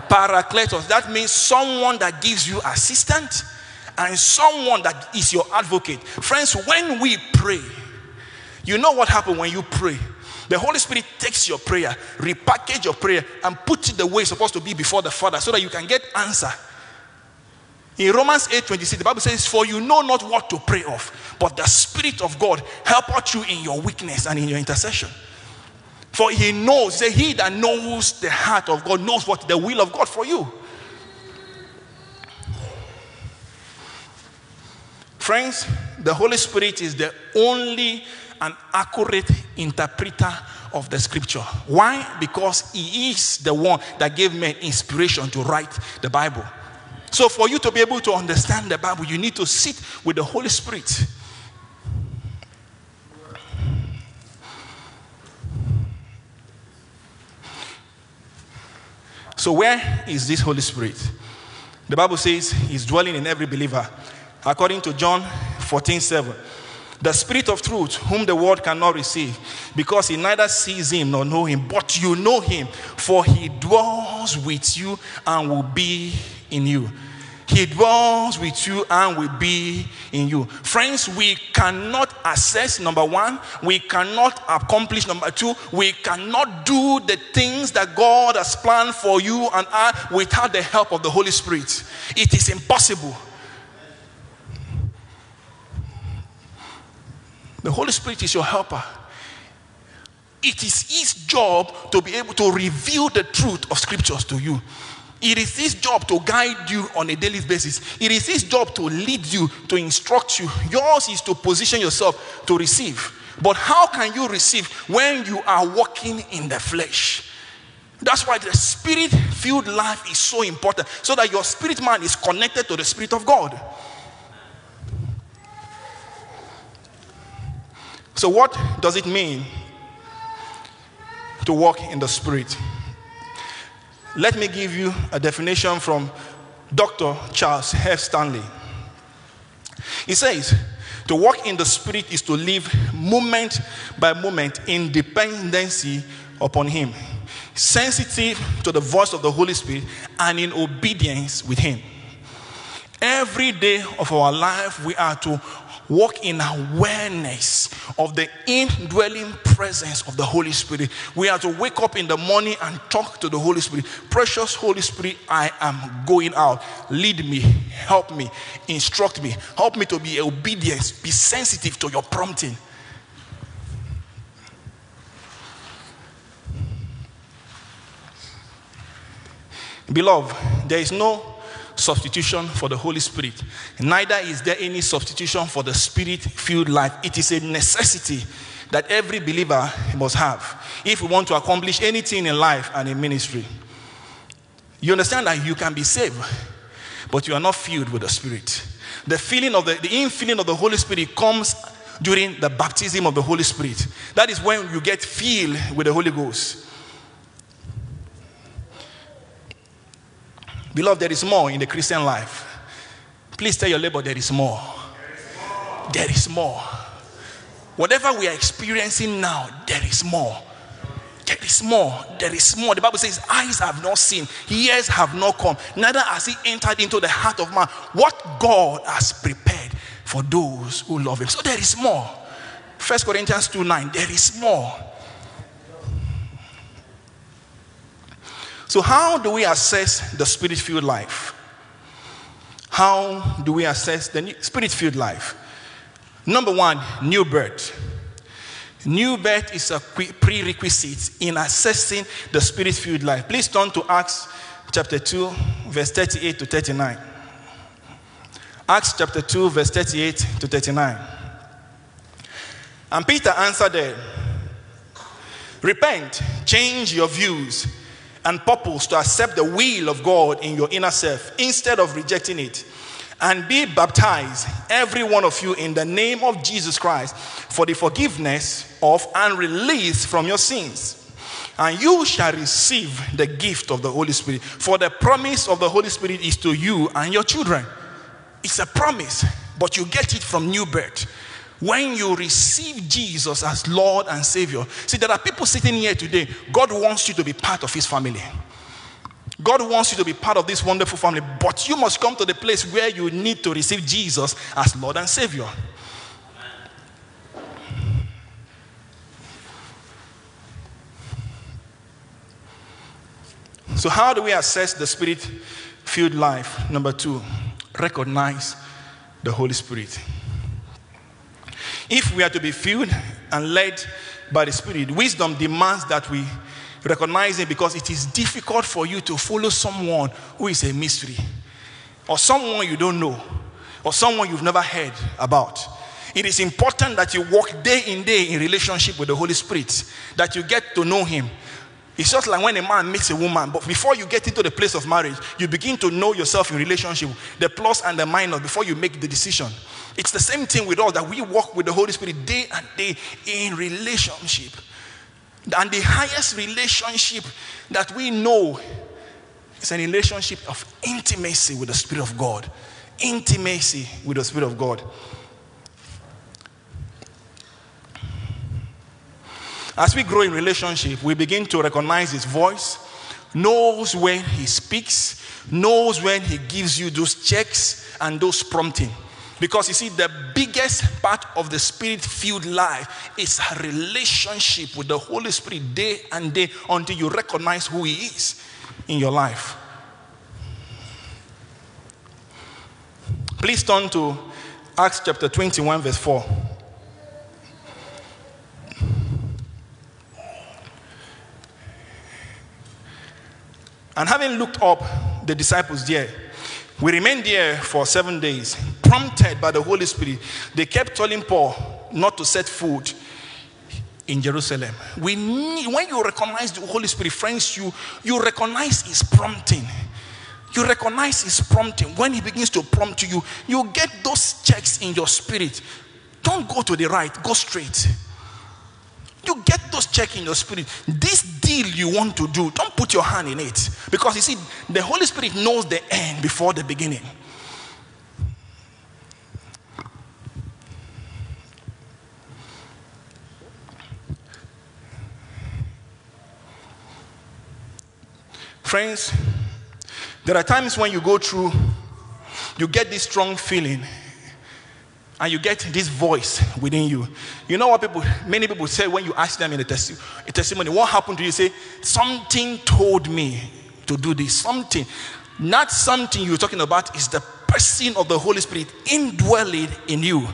Parakletos. 0.08 0.88
That 0.88 1.10
means 1.10 1.30
someone 1.30 1.98
that 1.98 2.22
gives 2.22 2.48
you 2.48 2.60
assistance 2.64 3.44
and 3.96 4.18
someone 4.18 4.82
that 4.82 5.14
is 5.14 5.32
your 5.32 5.44
advocate. 5.52 6.02
Friends, 6.02 6.54
when 6.66 7.00
we 7.00 7.16
pray, 7.34 7.60
you 8.64 8.78
know 8.78 8.92
what 8.92 9.08
happens 9.08 9.38
when 9.38 9.50
you 9.50 9.62
pray? 9.62 9.98
The 10.48 10.58
Holy 10.58 10.78
Spirit 10.78 11.04
takes 11.18 11.48
your 11.48 11.58
prayer, 11.58 11.94
repackage 12.16 12.84
your 12.84 12.94
prayer, 12.94 13.24
and 13.44 13.56
puts 13.66 13.90
it 13.90 13.96
the 13.98 14.06
way 14.06 14.22
it's 14.22 14.30
supposed 14.30 14.54
to 14.54 14.60
be 14.60 14.74
before 14.74 15.02
the 15.02 15.10
Father 15.10 15.40
so 15.40 15.52
that 15.52 15.60
you 15.60 15.68
can 15.68 15.86
get 15.86 16.02
answer. 16.16 16.50
In 17.98 18.12
Romans 18.12 18.48
8 18.50 18.66
26, 18.66 18.98
the 18.98 19.04
Bible 19.04 19.20
says, 19.20 19.46
For 19.46 19.66
you 19.66 19.80
know 19.80 20.00
not 20.00 20.22
what 20.22 20.48
to 20.50 20.58
pray 20.58 20.84
of, 20.84 21.36
but 21.38 21.56
the 21.56 21.66
Spirit 21.66 22.22
of 22.22 22.38
God 22.38 22.62
help 22.84 23.34
you 23.34 23.42
in 23.42 23.62
your 23.62 23.80
weakness 23.80 24.26
and 24.26 24.38
in 24.38 24.48
your 24.48 24.58
intercession. 24.58 25.08
For 26.12 26.30
he 26.30 26.52
knows, 26.52 26.96
say, 26.96 27.12
he 27.12 27.32
that 27.34 27.52
knows 27.52 28.18
the 28.20 28.30
heart 28.30 28.68
of 28.68 28.84
God 28.84 29.00
knows 29.00 29.26
what 29.26 29.46
the 29.46 29.58
will 29.58 29.80
of 29.80 29.92
God 29.92 30.08
for 30.08 30.24
you. 30.24 30.50
Friends, 35.18 35.66
the 35.98 36.14
Holy 36.14 36.36
Spirit 36.36 36.80
is 36.80 36.96
the 36.96 37.12
only 37.36 38.02
and 38.40 38.54
accurate 38.72 39.30
interpreter 39.56 40.32
of 40.72 40.88
the 40.90 40.98
scripture. 40.98 41.40
Why? 41.66 42.16
Because 42.20 42.72
he 42.72 43.10
is 43.10 43.38
the 43.38 43.54
one 43.54 43.80
that 43.98 44.16
gave 44.16 44.34
men 44.34 44.56
inspiration 44.60 45.28
to 45.30 45.42
write 45.42 45.78
the 46.02 46.10
Bible. 46.10 46.44
So, 47.10 47.28
for 47.28 47.48
you 47.48 47.58
to 47.60 47.70
be 47.72 47.80
able 47.80 48.00
to 48.00 48.12
understand 48.12 48.70
the 48.70 48.78
Bible, 48.78 49.04
you 49.04 49.16
need 49.16 49.34
to 49.36 49.46
sit 49.46 49.80
with 50.04 50.16
the 50.16 50.24
Holy 50.24 50.48
Spirit. 50.48 51.06
So, 59.36 59.52
where 59.52 60.04
is 60.08 60.28
this 60.28 60.40
Holy 60.40 60.60
Spirit? 60.60 61.10
The 61.88 61.96
Bible 61.96 62.16
says 62.18 62.50
he's 62.50 62.84
dwelling 62.84 63.14
in 63.14 63.26
every 63.26 63.46
believer. 63.46 63.88
According 64.44 64.82
to 64.82 64.92
John 64.92 65.22
14 65.60 66.00
7. 66.00 66.34
The 67.00 67.12
Spirit 67.12 67.48
of 67.48 67.62
truth, 67.62 67.94
whom 67.94 68.26
the 68.26 68.34
world 68.34 68.64
cannot 68.64 68.94
receive, 68.94 69.38
because 69.76 70.08
he 70.08 70.16
neither 70.16 70.48
sees 70.48 70.90
him 70.90 71.12
nor 71.12 71.24
know 71.24 71.44
him, 71.44 71.68
but 71.68 72.00
you 72.00 72.16
know 72.16 72.40
him, 72.40 72.66
for 72.66 73.24
he 73.24 73.48
dwells 73.48 74.36
with 74.36 74.76
you 74.76 74.98
and 75.26 75.48
will 75.48 75.62
be 75.62 76.12
in 76.50 76.66
you. 76.66 76.90
He 77.46 77.64
dwells 77.64 78.38
with 78.38 78.66
you 78.66 78.84
and 78.90 79.16
will 79.16 79.30
be 79.38 79.86
in 80.12 80.28
you. 80.28 80.44
Friends, 80.44 81.08
we 81.08 81.36
cannot 81.54 82.14
assess, 82.24 82.78
number 82.78 83.04
one, 83.04 83.40
we 83.62 83.78
cannot 83.78 84.42
accomplish, 84.48 85.06
number 85.06 85.30
two, 85.30 85.54
we 85.72 85.92
cannot 85.92 86.66
do 86.66 87.00
the 87.06 87.16
things 87.32 87.72
that 87.72 87.96
God 87.96 88.36
has 88.36 88.54
planned 88.54 88.94
for 88.94 89.20
you 89.20 89.48
and 89.54 89.66
I 89.70 90.08
without 90.12 90.52
the 90.52 90.60
help 90.60 90.92
of 90.92 91.02
the 91.02 91.10
Holy 91.10 91.30
Spirit. 91.30 91.84
It 92.16 92.34
is 92.34 92.50
impossible. 92.50 93.16
The 97.68 97.74
Holy 97.74 97.92
Spirit 97.92 98.22
is 98.22 98.32
your 98.32 98.44
helper. 98.44 98.82
It 100.42 100.62
is 100.62 100.88
his 100.88 101.26
job 101.26 101.90
to 101.90 102.00
be 102.00 102.14
able 102.14 102.32
to 102.32 102.50
reveal 102.50 103.10
the 103.10 103.24
truth 103.24 103.70
of 103.70 103.78
scriptures 103.78 104.24
to 104.24 104.38
you. 104.38 104.62
It 105.20 105.36
is 105.36 105.54
his 105.54 105.74
job 105.74 106.08
to 106.08 106.18
guide 106.24 106.70
you 106.70 106.86
on 106.96 107.10
a 107.10 107.14
daily 107.14 107.40
basis. 107.40 108.00
It 108.00 108.10
is 108.10 108.26
his 108.26 108.44
job 108.44 108.74
to 108.76 108.84
lead 108.84 109.26
you, 109.26 109.48
to 109.68 109.76
instruct 109.76 110.40
you. 110.40 110.48
Yours 110.70 111.10
is 111.10 111.20
to 111.20 111.34
position 111.34 111.82
yourself 111.82 112.42
to 112.46 112.56
receive. 112.56 113.36
But 113.42 113.56
how 113.56 113.86
can 113.88 114.14
you 114.14 114.28
receive 114.28 114.72
when 114.88 115.26
you 115.26 115.42
are 115.42 115.68
walking 115.68 116.20
in 116.32 116.48
the 116.48 116.58
flesh? 116.58 117.30
That's 118.00 118.26
why 118.26 118.38
the 118.38 118.56
spirit 118.56 119.10
filled 119.10 119.66
life 119.66 120.10
is 120.10 120.16
so 120.16 120.40
important 120.40 120.88
so 121.02 121.14
that 121.16 121.30
your 121.30 121.44
spirit 121.44 121.82
man 121.82 122.02
is 122.02 122.16
connected 122.16 122.66
to 122.66 122.76
the 122.76 122.84
spirit 122.86 123.12
of 123.12 123.26
God. 123.26 123.60
So, 128.18 128.28
what 128.28 128.58
does 128.80 128.96
it 128.96 129.06
mean 129.06 129.44
to 131.46 131.52
walk 131.52 131.80
in 131.80 132.00
the 132.00 132.08
spirit? 132.08 132.58
Let 134.16 134.36
me 134.36 134.48
give 134.48 134.74
you 134.74 134.92
a 135.12 135.20
definition 135.20 135.78
from 135.78 136.10
Dr. 136.74 137.16
Charles 137.32 137.72
F. 137.74 138.00
Stanley. 138.00 138.42
He 140.04 140.16
says, 140.16 140.52
to 141.06 141.14
walk 141.14 141.46
in 141.46 141.56
the 141.56 141.64
spirit 141.64 142.12
is 142.12 142.20
to 142.22 142.32
live 142.32 142.68
moment 142.92 143.60
by 144.00 144.14
moment 144.14 144.62
in 144.66 144.90
dependency 144.90 146.02
upon 146.40 146.66
him, 146.66 146.92
sensitive 147.54 148.36
to 148.64 148.72
the 148.72 148.80
voice 148.80 149.12
of 149.12 149.22
the 149.22 149.30
Holy 149.30 149.54
Spirit, 149.54 149.84
and 150.18 150.40
in 150.40 150.52
obedience 150.52 151.44
with 151.44 151.58
him. 151.60 151.78
Every 153.00 153.52
day 153.52 153.84
of 153.96 154.10
our 154.10 154.32
life, 154.32 154.84
we 154.84 154.96
are 154.96 155.14
to 155.20 155.40
walk 155.88 156.24
in 156.24 156.40
awareness 156.40 157.70
of 157.98 158.14
the 158.14 158.28
indwelling 158.46 159.32
presence 159.44 160.06
of 160.06 160.16
the 160.16 160.24
Holy 160.24 160.52
Spirit. 160.52 160.90
We 161.14 161.28
are 161.28 161.38
to 161.38 161.48
wake 161.48 161.80
up 161.80 161.96
in 161.96 162.06
the 162.06 162.16
morning 162.16 162.56
and 162.62 162.80
talk 162.90 163.20
to 163.20 163.28
the 163.28 163.38
Holy 163.38 163.60
Spirit. 163.60 163.86
Precious 164.10 164.54
Holy 164.54 164.80
Spirit, 164.80 165.16
I 165.28 165.50
am 165.60 166.04
going 166.06 166.34
out. 166.34 166.62
Lead 166.90 167.28
me, 167.28 167.40
help 167.40 168.14
me, 168.14 168.30
instruct 168.68 169.22
me, 169.22 169.34
help 169.56 169.76
me 169.76 169.86
to 169.86 169.98
be 169.98 170.20
obedient, 170.20 171.00
be 171.02 171.10
sensitive 171.10 171.78
to 171.78 171.90
your 171.90 172.02
prompting. 172.02 172.56
Beloved, 179.90 180.36
there 180.68 180.80
is 180.80 180.92
no 180.92 181.37
substitution 181.78 182.46
for 182.46 182.68
the 182.68 182.76
Holy 182.76 183.00
Spirit. 183.00 183.42
Neither 183.80 184.16
is 184.22 184.42
there 184.42 184.56
any 184.58 184.80
substitution 184.80 185.46
for 185.46 185.62
the 185.62 185.72
spirit 185.72 186.20
filled 186.20 186.68
life. 186.68 186.92
It 187.02 187.16
is 187.18 187.32
a 187.32 187.40
necessity 187.40 188.20
that 188.70 188.90
every 188.90 189.20
believer 189.20 189.72
must 189.96 190.16
have 190.16 190.82
if 190.84 191.00
we 191.00 191.08
want 191.08 191.28
to 191.28 191.34
accomplish 191.36 191.80
anything 191.82 192.26
in 192.26 192.38
life 192.38 192.70
and 192.74 192.88
in 192.88 193.00
ministry. 193.00 193.44
You 194.80 194.92
understand 194.92 195.26
that 195.26 195.44
you 195.44 195.54
can 195.54 195.74
be 195.74 195.82
saved, 195.82 196.16
but 197.10 197.26
you 197.26 197.34
are 197.34 197.40
not 197.40 197.54
filled 197.54 197.88
with 197.88 198.02
the 198.02 198.08
Spirit. 198.08 198.64
The 199.06 199.18
feeling 199.18 199.54
of 199.54 199.64
the, 199.64 199.74
the 199.74 199.88
infilling 199.88 200.38
of 200.38 200.46
the 200.46 200.54
Holy 200.54 200.76
Spirit 200.76 201.16
comes 201.16 201.54
during 202.02 202.38
the 202.40 202.50
baptism 202.50 203.06
of 203.06 203.14
the 203.14 203.22
Holy 203.22 203.42
Spirit. 203.42 203.86
That 204.14 204.30
is 204.30 204.40
when 204.42 204.70
you 204.72 204.80
get 204.80 205.02
filled 205.02 205.56
with 205.76 205.86
the 205.86 205.92
Holy 205.92 206.10
Ghost. 206.10 206.67
Beloved, 210.74 211.00
there 211.00 211.12
is 211.12 211.24
more 211.24 211.50
in 211.50 211.60
the 211.60 211.66
Christian 211.66 212.04
life. 212.04 212.44
Please 213.36 213.56
tell 213.56 213.68
your 213.68 213.78
neighbor 213.78 214.02
there 214.02 214.16
is 214.16 214.30
more. 214.32 214.60
There 215.92 216.10
is 216.10 216.28
more. 216.28 216.60
Whatever 217.76 218.18
we 218.18 218.26
are 218.26 218.34
experiencing 218.34 219.20
now, 219.20 219.48
there 219.66 219.84
is 219.84 220.04
more. 220.04 220.36
There 221.24 221.36
is 221.42 221.62
more. 221.62 221.94
There 222.18 222.34
is 222.34 222.56
more. 222.56 222.74
The 222.74 222.80
Bible 222.80 222.98
says, 222.98 223.20
Eyes 223.30 223.60
have 223.60 223.82
not 223.82 223.98
seen, 223.98 224.26
ears 224.50 224.88
have 224.88 225.14
not 225.14 225.38
come, 225.38 225.56
neither 225.76 226.00
has 226.00 226.26
he 226.26 226.34
entered 226.44 226.80
into 226.80 227.00
the 227.00 227.08
heart 227.08 227.38
of 227.38 227.54
man 227.54 227.66
what 227.92 228.20
God 228.40 228.80
has 228.84 229.12
prepared 229.12 229.72
for 230.04 230.22
those 230.22 230.80
who 230.80 230.98
love 230.98 231.20
him. 231.20 231.28
So 231.28 231.40
there 231.42 231.58
is 231.58 231.76
more. 231.76 232.08
First 232.78 233.04
Corinthians 233.04 233.48
2 233.48 233.62
9, 233.62 233.90
there 233.92 234.10
is 234.10 234.40
more. 234.40 234.72
So, 238.68 238.82
how 238.82 239.16
do 239.16 239.30
we 239.30 239.46
assess 239.46 240.12
the 240.12 240.26
spirit 240.26 240.58
filled 240.58 240.84
life? 240.84 241.34
How 242.68 243.38
do 243.42 243.54
we 243.54 243.64
assess 243.64 244.08
the 244.08 244.36
spirit 244.40 244.70
filled 244.70 244.94
life? 244.94 245.34
Number 246.26 246.52
one, 246.54 246.78
new 247.02 247.24
birth. 247.24 247.74
New 248.84 249.16
birth 249.16 249.54
is 249.54 249.70
a 249.70 249.80
prerequisite 249.80 251.22
in 251.22 251.38
assessing 251.38 252.04
the 252.30 252.40
spirit 252.42 252.74
filled 252.74 253.02
life. 253.02 253.26
Please 253.26 253.48
turn 253.48 253.70
to 253.70 253.82
Acts 253.88 254.28
chapter 254.70 254.98
2, 254.98 255.30
verse 255.68 255.90
38 255.90 256.38
to 256.38 256.46
39. 256.46 256.98
Acts 258.68 258.92
chapter 258.98 259.22
2, 259.22 259.48
verse 259.48 259.70
38 259.70 260.16
to 260.40 260.46
39. 260.46 260.98
And 262.92 263.06
Peter 263.06 263.30
answered 263.30 263.72
them, 263.72 263.98
Repent, 265.62 266.22
change 266.44 266.94
your 266.94 267.08
views 267.08 267.66
and 268.28 268.44
purpose 268.44 268.86
to 268.86 268.96
accept 268.96 269.36
the 269.36 269.44
will 269.44 269.88
of 269.88 270.02
God 270.02 270.44
in 270.44 270.54
your 270.54 270.68
inner 270.70 270.90
self 270.90 271.32
instead 271.38 271.80
of 271.80 271.96
rejecting 271.96 272.38
it. 272.38 272.62
And 273.22 273.48
be 273.48 273.64
baptized, 273.64 274.46
every 274.68 275.02
one 275.02 275.24
of 275.24 275.42
you, 275.42 275.54
in 275.54 275.72
the 275.72 275.86
name 275.86 276.22
of 276.22 276.44
Jesus 276.44 276.78
Christ 276.78 277.16
for 277.16 277.64
the 277.64 277.72
forgiveness 277.72 278.78
of 278.82 279.04
and 279.14 279.38
release 279.38 280.04
from 280.04 280.26
your 280.26 280.36
sins. 280.36 281.10
And 281.58 281.80
you 281.80 282.04
shall 282.04 282.32
receive 282.34 283.16
the 283.16 283.26
gift 283.26 283.70
of 283.70 283.80
the 283.80 283.90
Holy 283.90 284.12
Spirit. 284.12 284.42
For 284.42 284.76
the 284.76 284.90
promise 284.90 285.48
of 285.48 285.58
the 285.58 285.68
Holy 285.68 285.88
Spirit 285.88 286.20
is 286.20 286.36
to 286.36 286.52
you 286.52 286.90
and 286.94 287.12
your 287.12 287.24
children. 287.24 287.64
It's 288.44 288.58
a 288.58 288.66
promise, 288.66 289.24
but 289.58 289.78
you 289.78 289.86
get 289.86 290.14
it 290.14 290.22
from 290.22 290.50
new 290.50 290.66
birth. 290.66 291.06
When 291.60 291.96
you 291.96 292.14
receive 292.14 292.88
Jesus 292.88 293.42
as 293.42 293.66
Lord 293.66 294.06
and 294.08 294.24
Savior. 294.24 294.64
See, 294.86 294.96
there 294.96 295.10
are 295.10 295.18
people 295.18 295.44
sitting 295.44 295.74
here 295.74 295.94
today. 295.94 296.28
God 296.52 296.70
wants 296.72 297.08
you 297.08 297.14
to 297.14 297.24
be 297.24 297.32
part 297.32 297.64
of 297.64 297.74
His 297.74 297.86
family. 297.86 298.22
God 299.42 299.68
wants 299.68 299.92
you 299.92 299.98
to 299.98 300.04
be 300.04 300.12
part 300.12 300.36
of 300.36 300.46
this 300.46 300.64
wonderful 300.64 300.98
family, 300.98 301.20
but 301.40 301.68
you 301.68 301.76
must 301.76 302.00
come 302.00 302.16
to 302.16 302.24
the 302.24 302.34
place 302.34 302.70
where 302.72 302.88
you 302.88 303.10
need 303.10 303.42
to 303.44 303.54
receive 303.54 303.84
Jesus 303.86 304.34
as 304.56 304.74
Lord 304.76 304.96
and 304.96 305.08
Savior. 305.08 305.48
So, 313.76 313.88
how 313.88 314.12
do 314.12 314.22
we 314.22 314.32
assess 314.32 314.74
the 314.74 314.88
spirit 314.88 315.18
filled 315.84 316.14
life? 316.14 316.68
Number 316.68 316.90
two, 316.90 317.22
recognize 317.78 318.56
the 319.22 319.30
Holy 319.30 319.54
Spirit. 319.54 320.00
If 321.90 322.14
we 322.14 322.22
are 322.22 322.30
to 322.30 322.40
be 322.40 322.52
filled 322.52 322.94
and 323.32 323.54
led 323.54 323.82
by 324.30 324.44
the 324.44 324.52
Spirit, 324.52 324.90
wisdom 324.90 325.34
demands 325.34 325.86
that 325.86 326.08
we 326.10 326.24
recognize 326.84 327.38
it 327.38 327.48
because 327.48 327.74
it 327.74 327.90
is 327.90 328.06
difficult 328.06 328.64
for 328.64 328.86
you 328.86 329.00
to 329.02 329.16
follow 329.16 329.48
someone 329.48 330.10
who 330.36 330.48
is 330.48 330.62
a 330.64 330.72
mystery 330.72 331.16
or 332.06 332.18
someone 332.18 332.68
you 332.68 332.76
don't 332.76 333.00
know 333.00 333.20
or 333.84 333.92
someone 333.92 334.28
you've 334.28 334.42
never 334.42 334.60
heard 334.60 334.92
about. 335.18 335.58
It 336.14 336.26
is 336.26 336.40
important 336.40 336.96
that 336.96 337.14
you 337.14 337.22
walk 337.30 337.62
day 337.62 337.82
in 337.86 338.02
day 338.02 338.24
in 338.30 338.40
relationship 338.40 338.98
with 338.98 339.08
the 339.08 339.16
Holy 339.16 339.34
Spirit, 339.34 339.84
that 340.16 340.34
you 340.34 340.42
get 340.42 340.74
to 340.74 340.84
know 340.84 341.04
Him. 341.04 341.28
It's 341.96 342.12
just 342.12 342.26
like 342.28 342.42
when 342.42 342.56
a 342.56 342.62
man 342.62 342.90
meets 342.90 343.10
a 343.10 343.16
woman, 343.16 343.50
but 343.50 343.66
before 343.66 343.96
you 343.96 344.06
get 344.06 344.26
into 344.28 344.42
the 344.42 344.50
place 344.50 344.74
of 344.74 344.86
marriage, 344.86 345.16
you 345.38 345.48
begin 345.48 345.76
to 345.78 345.90
know 345.90 346.14
yourself 346.14 346.50
in 346.50 346.56
relationship, 346.56 347.10
the 347.38 347.48
plus 347.48 347.82
and 347.82 347.98
the 347.98 348.06
minus, 348.06 348.40
before 348.40 348.64
you 348.64 348.76
make 348.76 349.00
the 349.00 349.08
decision. 349.08 349.48
It's 349.98 350.12
the 350.12 350.20
same 350.20 350.46
thing 350.46 350.68
with 350.68 350.78
us 350.78 350.92
that 350.92 351.08
we 351.08 351.20
walk 351.20 351.56
with 351.56 351.66
the 351.66 351.72
Holy 351.72 351.90
Spirit 351.90 352.24
day 352.24 352.46
and 352.54 352.64
day 352.76 352.96
in 353.26 353.56
relationship. 353.56 354.52
And 355.58 355.68
the 355.72 355.80
highest 355.80 356.36
relationship 356.36 357.24
that 357.72 357.92
we 357.96 358.12
know 358.12 358.60
is 359.60 359.72
a 359.72 359.76
relationship 359.76 360.38
of 360.48 360.64
intimacy 360.84 361.56
with 361.56 361.68
the 361.68 361.74
Spirit 361.74 362.02
of 362.02 362.16
God. 362.16 362.48
Intimacy 363.00 363.88
with 364.06 364.18
the 364.18 364.24
Spirit 364.24 364.46
of 364.46 364.56
God. 364.56 364.80
As 369.76 369.96
we 369.96 370.04
grow 370.04 370.20
in 370.20 370.30
relationship, 370.30 371.02
we 371.02 371.14
begin 371.14 371.44
to 371.46 371.60
recognize 371.60 372.12
His 372.12 372.24
voice, 372.24 372.78
knows 373.34 373.96
when 373.96 374.22
He 374.22 374.46
speaks, 374.46 375.20
knows 375.50 376.00
when 376.00 376.20
He 376.20 376.38
gives 376.38 376.78
you 376.78 376.88
those 376.88 377.16
checks 377.16 377.96
and 378.00 378.20
those 378.20 378.44
prompting. 378.44 378.90
Because 379.40 379.68
you 379.68 379.74
see, 379.74 379.88
the 379.88 380.10
biggest 380.34 381.00
part 381.00 381.24
of 381.36 381.50
the 381.50 381.58
spirit 381.58 382.00
filled 382.00 382.44
life 382.44 383.10
is 383.16 383.38
a 383.38 383.62
relationship 383.62 384.76
with 384.76 384.88
the 384.88 384.98
Holy 384.98 385.30
Spirit 385.30 385.74
day 385.74 386.00
and 386.10 386.32
day 386.32 386.50
until 386.68 386.96
you 386.96 387.08
recognize 387.08 387.66
who 387.66 387.84
He 387.84 388.06
is 388.06 388.42
in 388.88 388.98
your 388.98 389.12
life. 389.12 389.56
Please 393.38 393.62
turn 393.62 393.88
to 393.90 394.18
Acts 394.76 395.00
chapter 395.04 395.28
21, 395.28 395.80
verse 395.82 395.96
4. 395.96 396.24
And 403.96 404.08
having 404.08 404.38
looked 404.38 404.62
up, 404.62 404.82
the 405.26 405.34
disciples 405.34 405.86
there. 405.86 406.08
We 406.80 406.92
remained 406.92 407.24
there 407.24 407.56
for 407.56 407.84
seven 407.84 408.20
days, 408.20 408.56
prompted 408.88 409.40
by 409.40 409.50
the 409.50 409.62
Holy 409.62 409.86
Spirit. 409.86 410.18
They 410.54 410.66
kept 410.66 410.96
telling 410.96 411.22
Paul 411.22 411.54
not 411.92 412.16
to 412.16 412.24
set 412.24 412.48
foot 412.48 412.94
in 414.06 414.22
Jerusalem. 414.22 414.74
We 415.00 415.14
need, 415.14 415.66
when 415.72 415.88
you 415.88 416.02
recognize 416.02 416.52
the 416.52 416.66
Holy 416.66 416.88
Spirit, 416.88 417.12
friends, 417.12 417.56
you, 417.56 417.72
you 418.02 418.20
recognize 418.20 418.82
his 418.82 419.02
prompting. 419.02 419.64
You 420.56 420.64
recognize 420.64 421.22
his 421.22 421.40
prompting. 421.40 421.88
When 421.96 422.14
he 422.14 422.22
begins 422.22 422.50
to 422.50 422.62
prompt 422.62 423.02
you, 423.02 423.22
you 423.46 423.68
get 423.74 423.90
those 424.02 424.42
checks 424.42 424.80
in 424.80 424.94
your 424.94 425.06
spirit. 425.06 425.60
Don't 426.22 426.48
go 426.48 426.62
to 426.62 426.74
the 426.74 426.86
right, 426.86 427.12
go 427.22 427.34
straight. 427.34 427.88
You 429.26 429.42
get 429.44 429.60
those 429.70 429.86
checks 429.86 430.16
in 430.16 430.24
your 430.24 430.34
spirit. 430.34 430.66
This 430.86 431.22
deal 431.22 431.66
you 431.66 431.94
want 431.94 432.16
to 432.16 432.26
do, 432.28 432.50
don't 432.52 432.74
put 432.74 432.94
your 432.94 433.02
hand 433.02 433.28
in 433.28 433.40
it. 433.40 433.68
Because 433.90 434.16
you 434.16 434.22
see, 434.22 434.36
the 434.72 434.80
Holy 434.80 435.04
Spirit 435.04 435.34
knows 435.34 435.66
the 435.66 435.82
end 435.92 436.22
before 436.22 436.54
the 436.54 436.64
beginning. 436.64 437.02
Friends, 448.68 449.14
there 450.26 450.36
are 450.36 450.42
times 450.42 450.76
when 450.76 450.92
you 450.92 451.00
go 451.00 451.16
through, 451.16 451.50
you 452.58 452.68
get 452.68 452.90
this 452.90 453.04
strong 453.04 453.34
feeling, 453.34 453.80
and 455.18 455.32
you 455.32 455.38
get 455.38 455.60
this 455.72 455.88
voice 455.88 456.42
within 456.60 456.86
you. 456.86 457.08
You 457.48 457.56
know 457.56 457.68
what 457.68 457.80
people, 457.80 458.04
many 458.26 458.46
people 458.46 458.66
say 458.66 458.86
when 458.86 459.06
you 459.06 459.14
ask 459.14 459.38
them 459.38 459.54
in 459.54 459.60
a, 459.60 459.64
testi- 459.64 459.98
a 460.28 460.32
testimony, 460.32 460.68
what 460.68 460.90
happened 460.90 461.16
to 461.16 461.24
you? 461.24 461.32
Say, 461.32 461.50
something 461.80 462.58
told 462.58 463.08
me 463.08 463.40
to 463.86 463.96
do 463.96 464.12
this. 464.12 464.38
Something. 464.38 464.84
Not 465.38 465.70
something 465.70 466.22
you're 466.22 466.36
talking 466.36 466.60
about 466.60 466.94
is 466.94 467.08
the 467.08 467.20
person 467.20 467.96
of 467.96 468.06
the 468.06 468.18
Holy 468.18 468.42
Spirit 468.42 468.70
indwelling 468.92 469.68
in 469.86 470.02
you. 470.02 470.28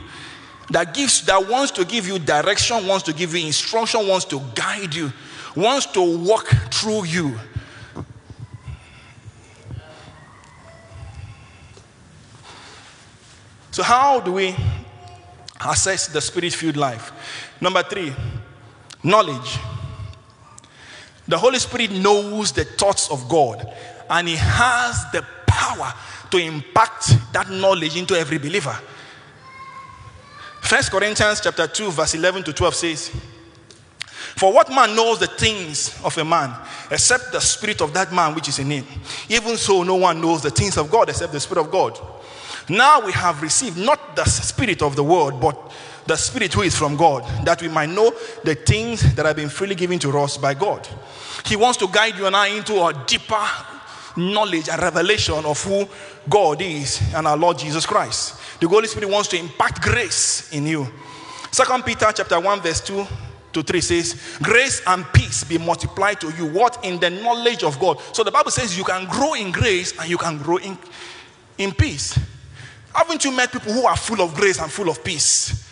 That 0.71 0.93
gives, 0.93 1.25
that 1.27 1.47
wants 1.47 1.71
to 1.71 1.85
give 1.85 2.05
you 2.05 2.19
direction, 2.19 2.85
wants 2.85 3.05
to 3.05 3.13
give 3.13 3.33
you 3.33 3.45
instruction, 3.45 4.05
wants 4.09 4.25
to 4.25 4.41
guide 4.53 4.93
you, 4.93 5.13
wants 5.55 5.85
to 5.93 6.01
walk 6.01 6.47
through 6.73 7.05
you. 7.05 7.39
So, 13.75 13.83
how 13.83 14.21
do 14.21 14.31
we 14.31 14.55
assess 15.59 16.07
the 16.07 16.21
spirit 16.21 16.53
filled 16.53 16.77
life? 16.77 17.11
Number 17.59 17.83
three, 17.83 18.13
knowledge. 19.03 19.59
The 21.27 21.37
Holy 21.37 21.59
Spirit 21.59 21.91
knows 21.91 22.53
the 22.53 22.63
thoughts 22.63 23.11
of 23.11 23.27
God 23.27 23.69
and 24.09 24.29
He 24.29 24.37
has 24.37 25.11
the 25.11 25.25
power 25.45 25.93
to 26.31 26.37
impact 26.37 27.17
that 27.33 27.49
knowledge 27.49 27.97
into 27.97 28.17
every 28.17 28.37
believer. 28.37 28.79
First 30.61 30.89
Corinthians 30.89 31.41
chapter 31.41 31.67
2, 31.67 31.91
verse 31.91 32.13
11 32.15 32.43
to 32.45 32.53
12 32.53 32.75
says, 32.75 33.09
For 34.37 34.53
what 34.53 34.69
man 34.69 34.95
knows 34.95 35.19
the 35.19 35.27
things 35.27 36.01
of 36.01 36.17
a 36.17 36.23
man 36.23 36.55
except 36.89 37.33
the 37.33 37.41
spirit 37.41 37.81
of 37.81 37.93
that 37.93 38.13
man 38.13 38.35
which 38.35 38.47
is 38.47 38.57
in 38.57 38.71
him? 38.71 38.85
Even 39.27 39.57
so, 39.57 39.83
no 39.83 39.95
one 39.95 40.21
knows 40.21 40.43
the 40.43 40.49
things 40.49 40.77
of 40.77 40.89
God 40.89 41.09
except 41.09 41.33
the 41.33 41.41
spirit 41.41 41.65
of 41.65 41.71
God. 41.71 41.99
Now 42.69 43.05
we 43.05 43.11
have 43.11 43.41
received 43.41 43.77
not 43.77 44.15
the 44.15 44.25
spirit 44.25 44.81
of 44.81 44.95
the 44.95 45.03
world, 45.03 45.39
but 45.39 45.71
the 46.07 46.15
spirit 46.15 46.53
who 46.53 46.61
is 46.61 46.77
from 46.77 46.95
God, 46.95 47.23
that 47.45 47.61
we 47.61 47.67
might 47.67 47.89
know 47.89 48.11
the 48.43 48.55
things 48.55 49.15
that 49.15 49.25
have 49.25 49.35
been 49.35 49.49
freely 49.49 49.75
given 49.75 49.99
to 49.99 50.17
us 50.19 50.37
by 50.37 50.53
God. 50.53 50.87
He 51.45 51.55
wants 51.55 51.77
to 51.79 51.87
guide 51.87 52.15
you 52.17 52.25
and 52.25 52.35
I 52.35 52.47
into 52.47 52.83
a 52.83 52.93
deeper 53.05 53.43
knowledge 54.17 54.69
and 54.69 54.81
revelation 54.81 55.45
of 55.45 55.61
who 55.63 55.87
God 56.29 56.61
is 56.61 57.01
and 57.13 57.27
our 57.27 57.37
Lord 57.37 57.57
Jesus 57.57 57.85
Christ. 57.85 58.39
The 58.59 58.67
Holy 58.67 58.87
Spirit 58.87 59.09
wants 59.09 59.29
to 59.29 59.37
impart 59.37 59.81
grace 59.81 60.51
in 60.53 60.65
you. 60.65 60.87
Second 61.51 61.85
Peter 61.85 62.11
chapter 62.13 62.39
1, 62.39 62.61
verse 62.61 62.81
2 62.81 63.05
to 63.53 63.63
3 63.63 63.81
says, 63.81 64.37
Grace 64.41 64.81
and 64.87 65.05
peace 65.13 65.43
be 65.43 65.57
multiplied 65.57 66.21
to 66.21 66.31
you. 66.31 66.45
What? 66.47 66.83
In 66.83 66.99
the 66.99 67.09
knowledge 67.09 67.63
of 67.63 67.79
God. 67.79 67.99
So 68.13 68.23
the 68.23 68.31
Bible 68.31 68.51
says 68.51 68.77
you 68.77 68.83
can 68.83 69.05
grow 69.09 69.33
in 69.33 69.51
grace 69.51 69.97
and 69.99 70.09
you 70.09 70.17
can 70.17 70.37
grow 70.37 70.57
in, 70.57 70.77
in 71.57 71.71
peace. 71.73 72.17
Haven't 72.95 73.25
you 73.25 73.31
met 73.31 73.51
people 73.51 73.73
who 73.73 73.85
are 73.85 73.97
full 73.97 74.21
of 74.21 74.33
grace 74.33 74.59
and 74.59 74.71
full 74.71 74.87
of 74.87 75.03
peace? 75.03 75.69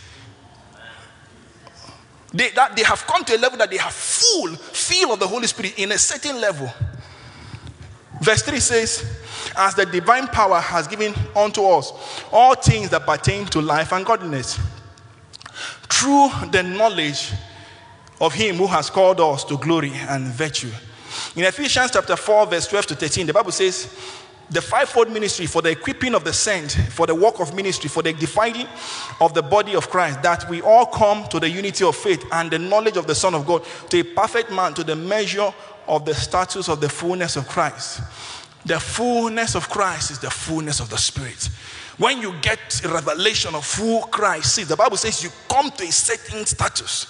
They, 2.34 2.50
that 2.50 2.76
they 2.76 2.84
have 2.84 3.06
come 3.08 3.24
to 3.24 3.36
a 3.36 3.38
level 3.38 3.58
that 3.60 3.70
they 3.70 3.78
have 3.78 3.94
full 3.94 4.56
feel 4.56 5.14
of 5.14 5.20
the 5.20 5.28
Holy 5.28 5.48
Spirit 5.48 5.80
in 5.80 5.92
a 5.94 5.98
certain 5.98 6.42
level. 6.42 6.70
Verse 8.22 8.42
3 8.42 8.60
says, 8.60 9.22
As 9.56 9.74
the 9.76 9.86
divine 9.86 10.28
power 10.28 10.60
has 10.60 10.88
given 10.88 11.14
unto 11.36 11.64
us 11.64 11.94
all 12.32 12.56
things 12.56 12.90
that 12.90 13.06
pertain 13.06 13.46
to 13.48 13.62
life 13.62 13.94
and 13.94 14.06
godliness, 14.06 14.60
through 15.90 16.30
the 16.52 16.62
knowledge 16.62 17.32
of 18.20 18.34
him 18.34 18.58
who 18.58 18.68
has 18.68 18.90
called 18.90 19.22
us 19.22 19.46
to 19.46 19.58
glory 19.58 19.94
and 19.94 20.26
virtue. 20.28 20.72
In 21.36 21.44
Ephesians 21.44 21.92
chapter 21.92 22.16
4, 22.16 22.48
verse 22.48 22.68
12 22.68 22.86
to 22.88 22.96
13, 22.96 23.28
the 23.28 23.34
Bible 23.34 23.52
says, 23.52 23.88
the 24.54 24.62
fivefold 24.62 25.12
ministry 25.12 25.48
for 25.48 25.64
the 25.64 25.72
equipping 25.72 26.14
of 26.14 26.24
the 26.24 26.32
saint, 26.32 26.72
for 26.92 27.08
the 27.08 27.16
work 27.16 27.40
of 27.40 27.56
ministry, 27.56 27.90
for 27.90 28.04
the 28.04 28.14
defining 28.14 28.68
of 29.20 29.34
the 29.34 29.42
body 29.42 29.76
of 29.76 29.90
Christ, 29.90 30.22
that 30.22 30.48
we 30.48 30.62
all 30.62 30.86
come 30.86 31.28
to 31.30 31.40
the 31.40 31.50
unity 31.50 31.84
of 31.84 31.96
faith 31.96 32.24
and 32.32 32.52
the 32.52 32.60
knowledge 32.60 32.96
of 32.96 33.08
the 33.08 33.16
Son 33.16 33.34
of 33.34 33.48
God, 33.48 33.66
to 33.90 34.00
a 34.00 34.04
perfect 34.04 34.52
man, 34.52 34.76
to 34.76 34.84
the 34.84 34.96
measure 34.96 35.52
of 35.88 36.06
the 36.06 36.14
status 36.14 36.70
of 36.70 36.80
the 36.80 36.88
fullness 36.88 37.36
of 37.36 37.48
Christ. 37.48 38.02
The 38.66 38.80
fullness 38.80 39.56
of 39.56 39.68
Christ 39.70 40.12
is 40.12 40.20
the 40.20 40.30
fullness 40.30 40.80
of 40.80 40.90
the 40.90 40.98
Spirit. 40.98 41.50
When 41.98 42.22
you 42.22 42.34
get 42.42 42.84
a 42.86 42.90
revelation 42.90 43.56
of 43.56 43.72
who 43.74 44.02
Christ 44.08 44.60
is, 44.60 44.68
the 44.68 44.78
Bible 44.78 44.98
says 44.98 45.24
you 45.24 45.30
come 45.50 45.72
to 45.72 45.84
a 45.84 45.92
certain 45.92 46.46
status. 46.46 47.08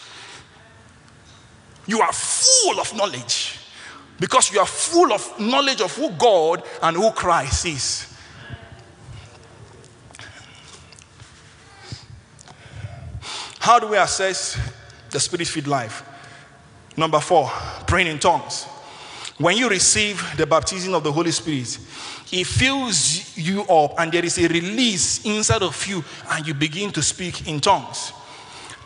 You 1.85 1.99
are 1.99 2.13
full 2.13 2.79
of 2.79 2.95
knowledge 2.95 3.59
because 4.19 4.51
you 4.51 4.59
are 4.59 4.65
full 4.65 5.11
of 5.11 5.39
knowledge 5.39 5.81
of 5.81 5.95
who 5.95 6.11
God 6.11 6.63
and 6.81 6.95
who 6.95 7.11
Christ 7.11 7.65
is. 7.65 8.13
How 13.59 13.79
do 13.79 13.87
we 13.87 13.97
assess 13.97 14.59
the 15.09 15.19
spirit 15.19 15.47
filled 15.47 15.67
life? 15.67 16.03
Number 16.97 17.19
four, 17.19 17.49
praying 17.87 18.07
in 18.07 18.19
tongues. 18.19 18.65
When 19.37 19.57
you 19.57 19.69
receive 19.69 20.23
the 20.37 20.45
baptism 20.45 20.93
of 20.93 21.03
the 21.03 21.11
Holy 21.11 21.31
Spirit, 21.31 21.79
it 22.31 22.45
fills 22.45 23.37
you 23.37 23.61
up 23.63 23.99
and 23.99 24.11
there 24.11 24.25
is 24.25 24.37
a 24.37 24.47
release 24.47 25.25
inside 25.25 25.63
of 25.63 25.87
you, 25.87 26.03
and 26.31 26.45
you 26.45 26.53
begin 26.53 26.91
to 26.91 27.01
speak 27.01 27.47
in 27.47 27.59
tongues. 27.59 28.11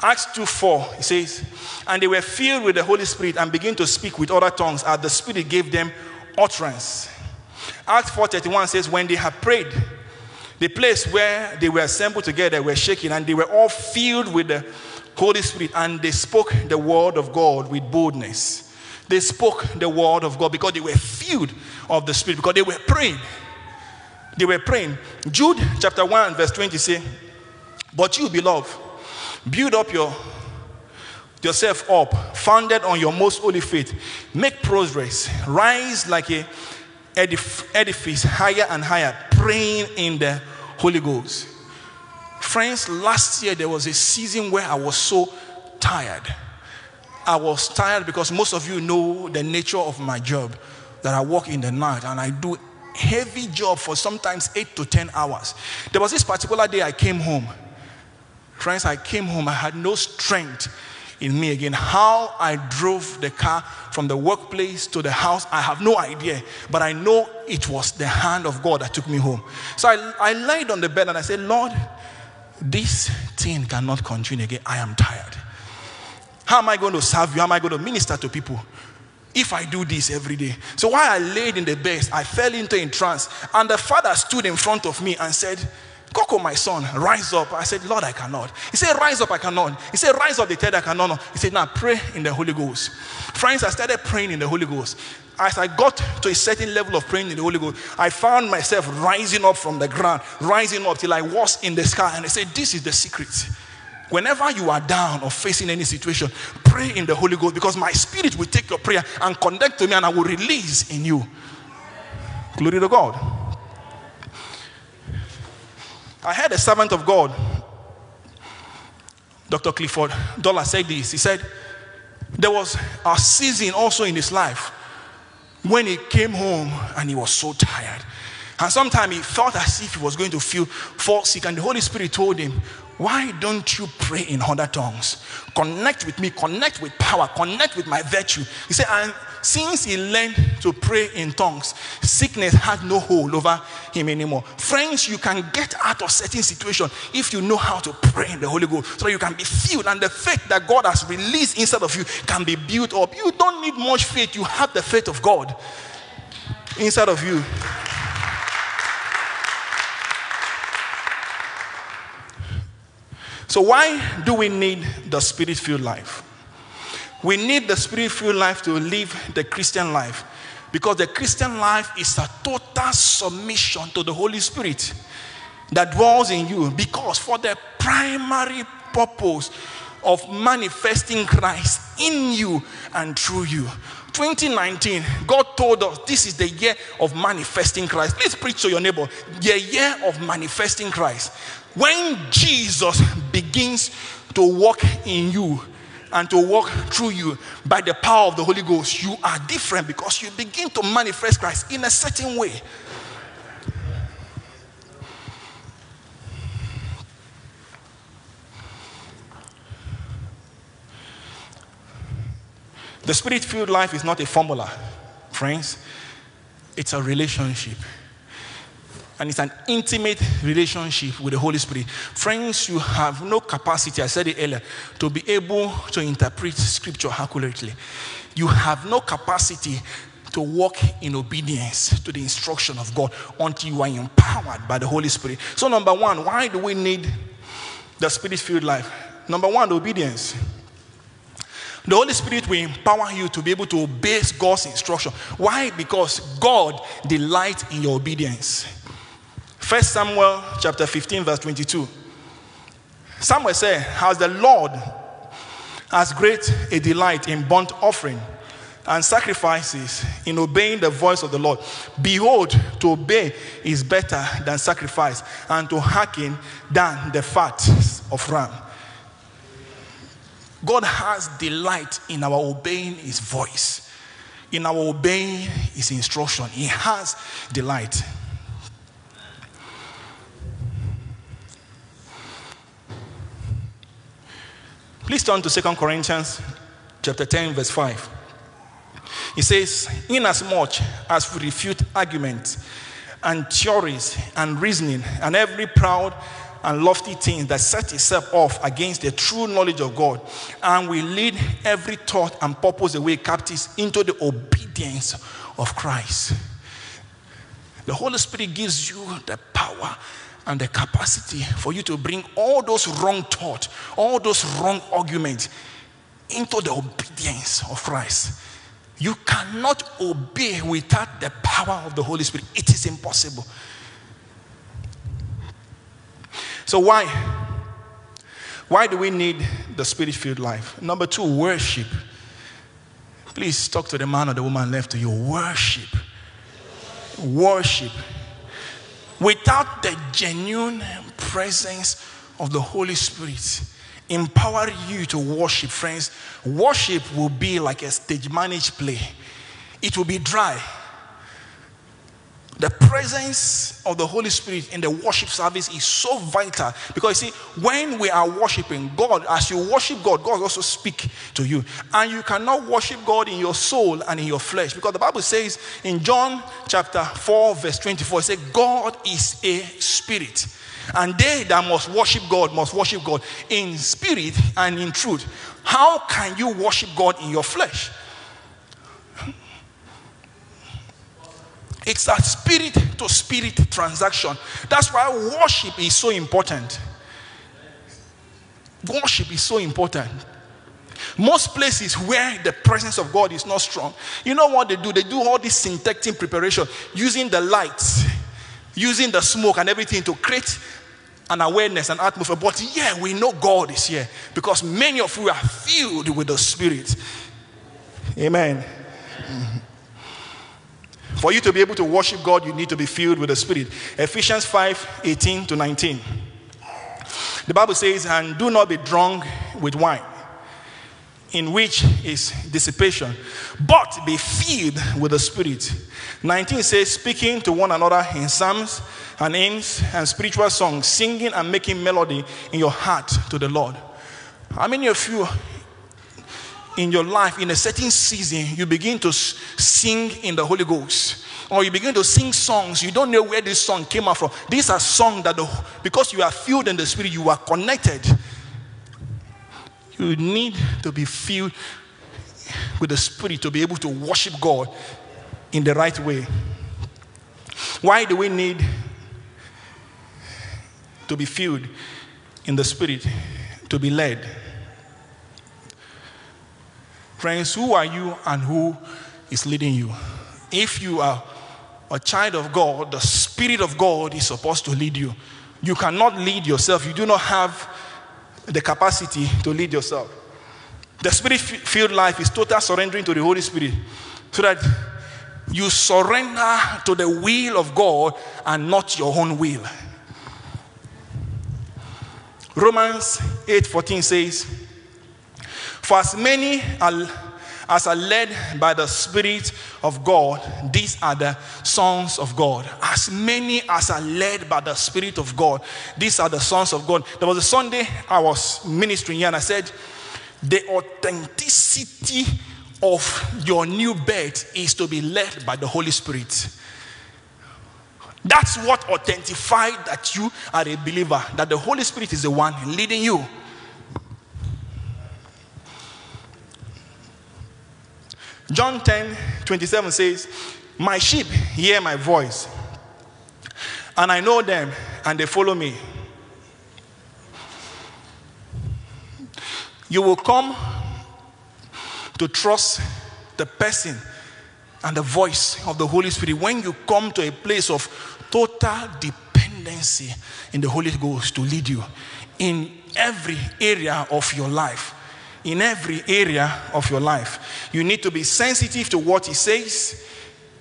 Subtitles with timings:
[0.01, 1.43] Acts 2 4, it says,
[1.87, 4.83] And they were filled with the Holy Spirit and began to speak with other tongues
[4.83, 5.91] as the Spirit gave them
[6.37, 7.09] utterance.
[7.87, 9.67] Acts 4 31 says, When they had prayed,
[10.59, 14.47] the place where they were assembled together were shaking, and they were all filled with
[14.47, 14.65] the
[15.15, 18.75] Holy Spirit, and they spoke the word of God with boldness.
[19.07, 21.51] They spoke the word of God because they were filled
[21.89, 23.17] of the Spirit, because they were praying.
[24.37, 24.97] They were praying.
[25.31, 27.01] Jude chapter 1, verse 20 say,
[27.95, 28.69] But you, beloved,
[29.49, 30.13] build up your
[31.41, 33.93] yourself up, founded on your most holy faith.
[34.33, 36.45] Make progress, rise like a
[37.15, 40.41] edif- edifice higher and higher, praying in the
[40.77, 41.47] Holy Ghost.
[42.39, 45.31] Friends, last year there was a season where I was so
[45.79, 46.23] tired.
[47.25, 50.55] I was tired because most of you know the nature of my job
[51.01, 52.57] that I work in the night and I do
[52.95, 55.53] heavy job for sometimes 8 to 10 hours.
[55.91, 57.47] There was this particular day I came home.
[58.57, 60.67] Friends, I came home, I had no strength
[61.19, 61.73] in me again.
[61.73, 66.41] How I drove the car from the workplace to the house, I have no idea.
[66.69, 69.43] But I know it was the hand of God that took me home.
[69.77, 71.71] So I, I laid on the bed and I said, Lord,
[72.61, 74.61] this thing cannot continue again.
[74.65, 75.35] I am tired.
[76.45, 77.39] How am I going to serve you?
[77.39, 78.59] How am I going to minister to people?
[79.37, 80.55] if I do this every day.
[80.75, 84.13] So while I laid in the bed, I fell into a trance, and the father
[84.15, 85.59] stood in front of me and said,
[86.17, 87.53] Coco, my son, rise up.
[87.53, 88.51] I said, Lord, I cannot.
[88.71, 89.79] He said, Rise up, I cannot.
[89.91, 91.21] He said, Rise up, the third, I cannot.
[91.33, 92.89] He said, Now pray in the Holy Ghost.
[93.35, 94.99] Friends, I started praying in the Holy Ghost.
[95.37, 98.49] As I got to a certain level of praying in the Holy Ghost, I found
[98.49, 102.11] myself rising up from the ground, rising up till I was in the sky.
[102.15, 103.47] And I said, This is the secret.
[104.09, 106.31] Whenever you are down or facing any situation,
[106.63, 109.87] pray in the Holy Ghost because my spirit will take your prayer and connect to
[109.87, 111.23] me and I will release in you.
[112.55, 113.46] Glory to God.
[116.27, 117.33] I heard a servant of God,
[119.49, 119.71] Dr.
[119.71, 120.11] Creflo
[120.41, 121.11] Dollar, said this.
[121.11, 121.39] He said,
[122.37, 124.67] There was a season also in his life
[125.63, 128.03] when he came home and he was so tired.
[128.59, 131.45] And sometimes he felt as if he was going to feel fall sick.
[131.45, 132.61] And the Holy Spirit told him,
[132.97, 135.23] Why don't you pray in other tongues?
[135.55, 138.43] Connect with me, connect with power, connect with my virtue.
[138.67, 143.61] He said, And since he learned to pray in tongues, sickness had no hold over
[143.93, 144.41] him anymore.
[144.57, 148.39] Friends, you can get out of certain situation if you know how to pray in
[148.39, 151.57] the Holy Ghost, so you can be filled, and the faith that God has released
[151.57, 153.15] inside of you can be built up.
[153.15, 155.55] You don't need much faith; you have the faith of God
[156.79, 157.43] inside of you.
[163.47, 166.26] So, why do we need the spirit filled life?
[167.23, 170.23] We need the spirit filled life to live the Christian life
[170.71, 174.93] because the Christian life is a total submission to the Holy Spirit
[175.71, 176.71] that dwells in you.
[176.71, 179.49] Because for the primary purpose
[180.03, 182.61] of manifesting Christ in you
[182.93, 183.67] and through you.
[184.13, 188.15] 2019, God told us this is the year of manifesting Christ.
[188.17, 189.07] Please preach to your neighbor
[189.41, 191.33] the year of manifesting Christ.
[191.75, 193.01] When Jesus
[193.31, 193.91] begins
[194.33, 195.61] to walk in you
[196.11, 199.87] and to walk through you by the power of the Holy Ghost, you are different
[199.87, 202.61] because you begin to manifest Christ in a certain way.
[213.03, 214.69] The spirit filled life is not a formula,
[215.31, 215.77] friends.
[216.75, 217.77] It's a relationship.
[219.19, 221.89] And it's an intimate relationship with the Holy Spirit.
[221.89, 224.61] Friends, you have no capacity, I said it earlier,
[224.99, 227.73] to be able to interpret scripture accurately.
[228.35, 229.79] You have no capacity
[230.33, 234.87] to walk in obedience to the instruction of God until you are empowered by the
[234.87, 235.39] Holy Spirit.
[235.55, 237.11] So, number one, why do we need
[237.97, 238.87] the spirit filled life?
[239.27, 240.35] Number one, obedience.
[241.87, 245.13] The Holy Spirit will empower you to be able to obey God's instruction.
[245.37, 245.71] Why?
[245.71, 248.76] Because God delights in your obedience.
[249.67, 251.85] First Samuel chapter 15, verse 22.
[253.19, 254.71] Samuel said, Has the Lord
[255.91, 258.17] as great a delight in burnt offering
[258.85, 261.59] and sacrifices in obeying the voice of the Lord.
[262.01, 266.37] Behold, to obey is better than sacrifice, and to hearken
[266.71, 267.61] than the fat
[268.09, 268.53] of ram.
[270.63, 273.91] God has delight in our obeying His voice,
[274.49, 276.45] in our obeying His instruction.
[276.45, 277.17] He has
[277.51, 278.01] delight.
[285.07, 286.41] Please turn to 2 Corinthians
[287.01, 288.09] chapter 10, verse 5.
[289.35, 292.67] He says, Inasmuch as we refute arguments
[293.23, 296.13] and theories and reasoning and every proud
[296.61, 300.19] and lofty thing that sets itself off against the true knowledge of God,
[300.61, 305.13] and we lead every thought and purpose away captives into the obedience
[305.57, 306.33] of Christ.
[307.85, 309.95] The Holy Spirit gives you the power
[310.47, 315.49] and the capacity for you to bring all those wrong thoughts, all those wrong arguments
[316.29, 318.41] into the obedience of Christ.
[318.97, 322.45] You cannot obey without the power of the Holy Spirit.
[322.55, 323.45] It is impossible.
[326.65, 327.05] So, why?
[328.67, 330.81] Why do we need the spirit filled life?
[330.81, 331.87] Number two, worship.
[333.27, 335.11] Please talk to the man or the woman left to you.
[335.11, 335.97] Worship.
[337.23, 337.91] Worship.
[339.19, 340.83] Without the genuine
[341.17, 342.03] presence
[342.39, 343.61] of the Holy Spirit
[344.09, 346.11] empowering you to worship, friends,
[346.45, 348.99] worship will be like a stage managed play,
[349.81, 350.61] it will be dry.
[352.59, 357.29] The presence of the Holy Spirit in the worship service is so vital because you
[357.29, 361.63] see, when we are worshiping God, as you worship God, God also speak to you.
[361.93, 365.21] And you cannot worship God in your soul and in your flesh because the Bible
[365.21, 370.47] says in John chapter 4, verse 24, it says, God is a spirit.
[370.95, 375.25] And they that must worship God must worship God in spirit and in truth.
[375.63, 377.91] How can you worship God in your flesh?
[381.87, 384.35] It's a spirit to spirit transaction.
[384.69, 386.81] That's why worship is so important.
[388.91, 390.11] Worship is so important.
[391.17, 393.93] Most places where the presence of God is not strong,
[394.25, 394.91] you know what they do?
[394.91, 398.03] They do all this synthetic preparation using the lights,
[398.75, 400.59] using the smoke and everything to create
[401.29, 402.35] an awareness, an atmosphere.
[402.35, 406.37] But yeah, we know God is here because many of you are filled with the
[406.37, 406.93] Spirit.
[408.17, 408.61] Amen.
[411.19, 413.35] For you to be able to worship God, you need to be filled with the
[413.35, 413.67] Spirit.
[413.97, 415.99] Ephesians 5 18 to 19.
[417.47, 419.23] The Bible says, And do not be drunk
[419.59, 420.01] with wine,
[421.31, 423.13] in which is dissipation,
[423.59, 425.73] but be filled with the Spirit.
[426.21, 428.81] 19 says, Speaking to one another in psalms
[429.19, 433.75] and hymns and spiritual songs, singing and making melody in your heart to the Lord.
[434.51, 435.25] How many of you
[436.77, 441.25] in your life, in a certain season, you begin to sing in the Holy Ghost.
[441.49, 444.31] Or you begin to sing songs, you don't know where this song came out from.
[444.49, 445.49] These are songs that, the,
[445.81, 448.05] because you are filled in the Spirit, you are connected.
[449.97, 451.51] You need to be filled
[452.79, 454.69] with the Spirit to be able to worship God
[455.51, 456.27] in the right way.
[457.81, 458.63] Why do we need
[461.07, 461.67] to be filled
[462.45, 463.07] in the Spirit
[463.69, 464.27] to be led?
[467.17, 468.77] Friends, who are you and who
[469.31, 469.91] is leading you?
[470.51, 471.23] If you are
[471.89, 475.13] a child of God, the Spirit of God is supposed to lead you.
[475.61, 476.85] You cannot lead yourself.
[476.85, 477.69] You do not have
[478.45, 480.11] the capacity to lead yourself.
[481.01, 483.73] The spirit filled life is total surrendering to the Holy Spirit
[484.31, 484.57] so that
[485.51, 488.13] you surrender to the will of God
[488.45, 489.63] and not your own will.
[492.55, 494.66] Romans 8:14 says,
[495.87, 500.41] For as many as are led by the Spirit of God,
[500.73, 501.31] these are the
[501.63, 502.69] sons of God.
[502.81, 505.61] As many as are led by the Spirit of God,
[505.97, 507.05] these are the sons of God.
[507.19, 509.71] There was a Sunday I was ministering here and I said,
[510.43, 512.25] The authenticity
[512.83, 516.49] of your new birth is to be led by the Holy Spirit.
[518.25, 522.53] That's what authentified that you are a believer, that the Holy Spirit is the one
[522.75, 523.25] leading you.
[528.51, 530.27] John 10 27 says,
[530.77, 532.47] My sheep hear my voice,
[533.95, 534.71] and I know them,
[535.05, 535.75] and they follow me.
[539.89, 540.55] You will come
[542.17, 542.81] to trust
[543.37, 543.95] the person
[544.83, 547.87] and the voice of the Holy Spirit when you come to a place of
[548.29, 550.13] total dependency
[550.53, 551.83] in the Holy Ghost to lead you
[552.39, 554.93] in every area of your life.
[555.47, 560.03] In every area of your life, you need to be sensitive to what He says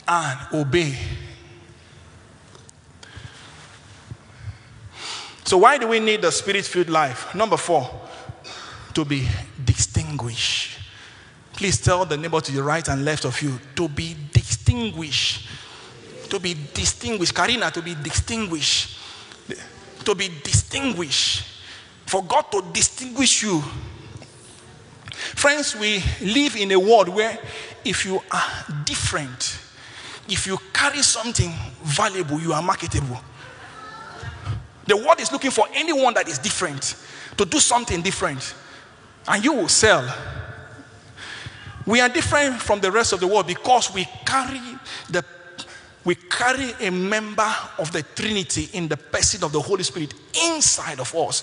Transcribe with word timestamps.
and 0.06 0.38
obey. 0.54 0.96
So, 5.42 5.58
why 5.58 5.78
do 5.78 5.88
we 5.88 5.98
need 5.98 6.22
the 6.22 6.30
spirit 6.30 6.64
filled 6.66 6.88
life? 6.88 7.34
Number 7.34 7.56
four, 7.56 7.90
to 8.94 9.04
be 9.04 9.26
distinguished. 9.64 10.78
Please 11.54 11.80
tell 11.80 12.04
the 12.04 12.16
neighbor 12.16 12.40
to 12.40 12.52
the 12.52 12.62
right 12.62 12.86
and 12.86 13.04
left 13.04 13.24
of 13.24 13.42
you 13.42 13.58
to 13.74 13.88
be 13.88 14.14
distinguished. 14.30 15.48
To 16.30 16.38
be 16.38 16.54
distinguished. 16.72 17.34
Karina, 17.34 17.72
to 17.72 17.82
be 17.82 17.96
distinguished. 17.96 19.00
To 20.04 20.14
be 20.14 20.30
distinguished. 20.44 21.44
For 22.06 22.22
God 22.22 22.52
to 22.52 22.62
distinguish 22.72 23.42
you. 23.42 23.64
Friends, 25.34 25.74
we 25.76 26.02
live 26.20 26.56
in 26.56 26.72
a 26.72 26.78
world 26.78 27.08
where 27.08 27.38
if 27.84 28.04
you 28.04 28.22
are 28.30 28.64
different, 28.84 29.58
if 30.28 30.46
you 30.46 30.58
carry 30.72 31.02
something 31.02 31.52
valuable, 31.82 32.40
you 32.40 32.52
are 32.52 32.62
marketable. 32.62 33.18
The 34.86 34.96
world 34.96 35.20
is 35.20 35.32
looking 35.32 35.50
for 35.50 35.66
anyone 35.74 36.14
that 36.14 36.28
is 36.28 36.38
different 36.38 36.96
to 37.36 37.44
do 37.44 37.58
something 37.58 38.02
different, 38.02 38.54
and 39.26 39.44
you 39.44 39.52
will 39.52 39.68
sell. 39.68 40.14
We 41.84 42.00
are 42.00 42.08
different 42.08 42.60
from 42.60 42.80
the 42.80 42.90
rest 42.90 43.12
of 43.12 43.20
the 43.20 43.26
world 43.26 43.46
because 43.46 43.92
we 43.92 44.06
carry 44.24 44.60
the 45.10 45.24
we 46.04 46.14
carry 46.14 46.70
a 46.80 46.90
member 46.90 47.52
of 47.78 47.90
the 47.90 48.04
Trinity 48.04 48.68
in 48.72 48.86
the 48.86 48.96
person 48.96 49.42
of 49.42 49.50
the 49.50 49.60
Holy 49.60 49.82
Spirit 49.82 50.14
inside 50.44 51.00
of 51.00 51.12
us. 51.16 51.42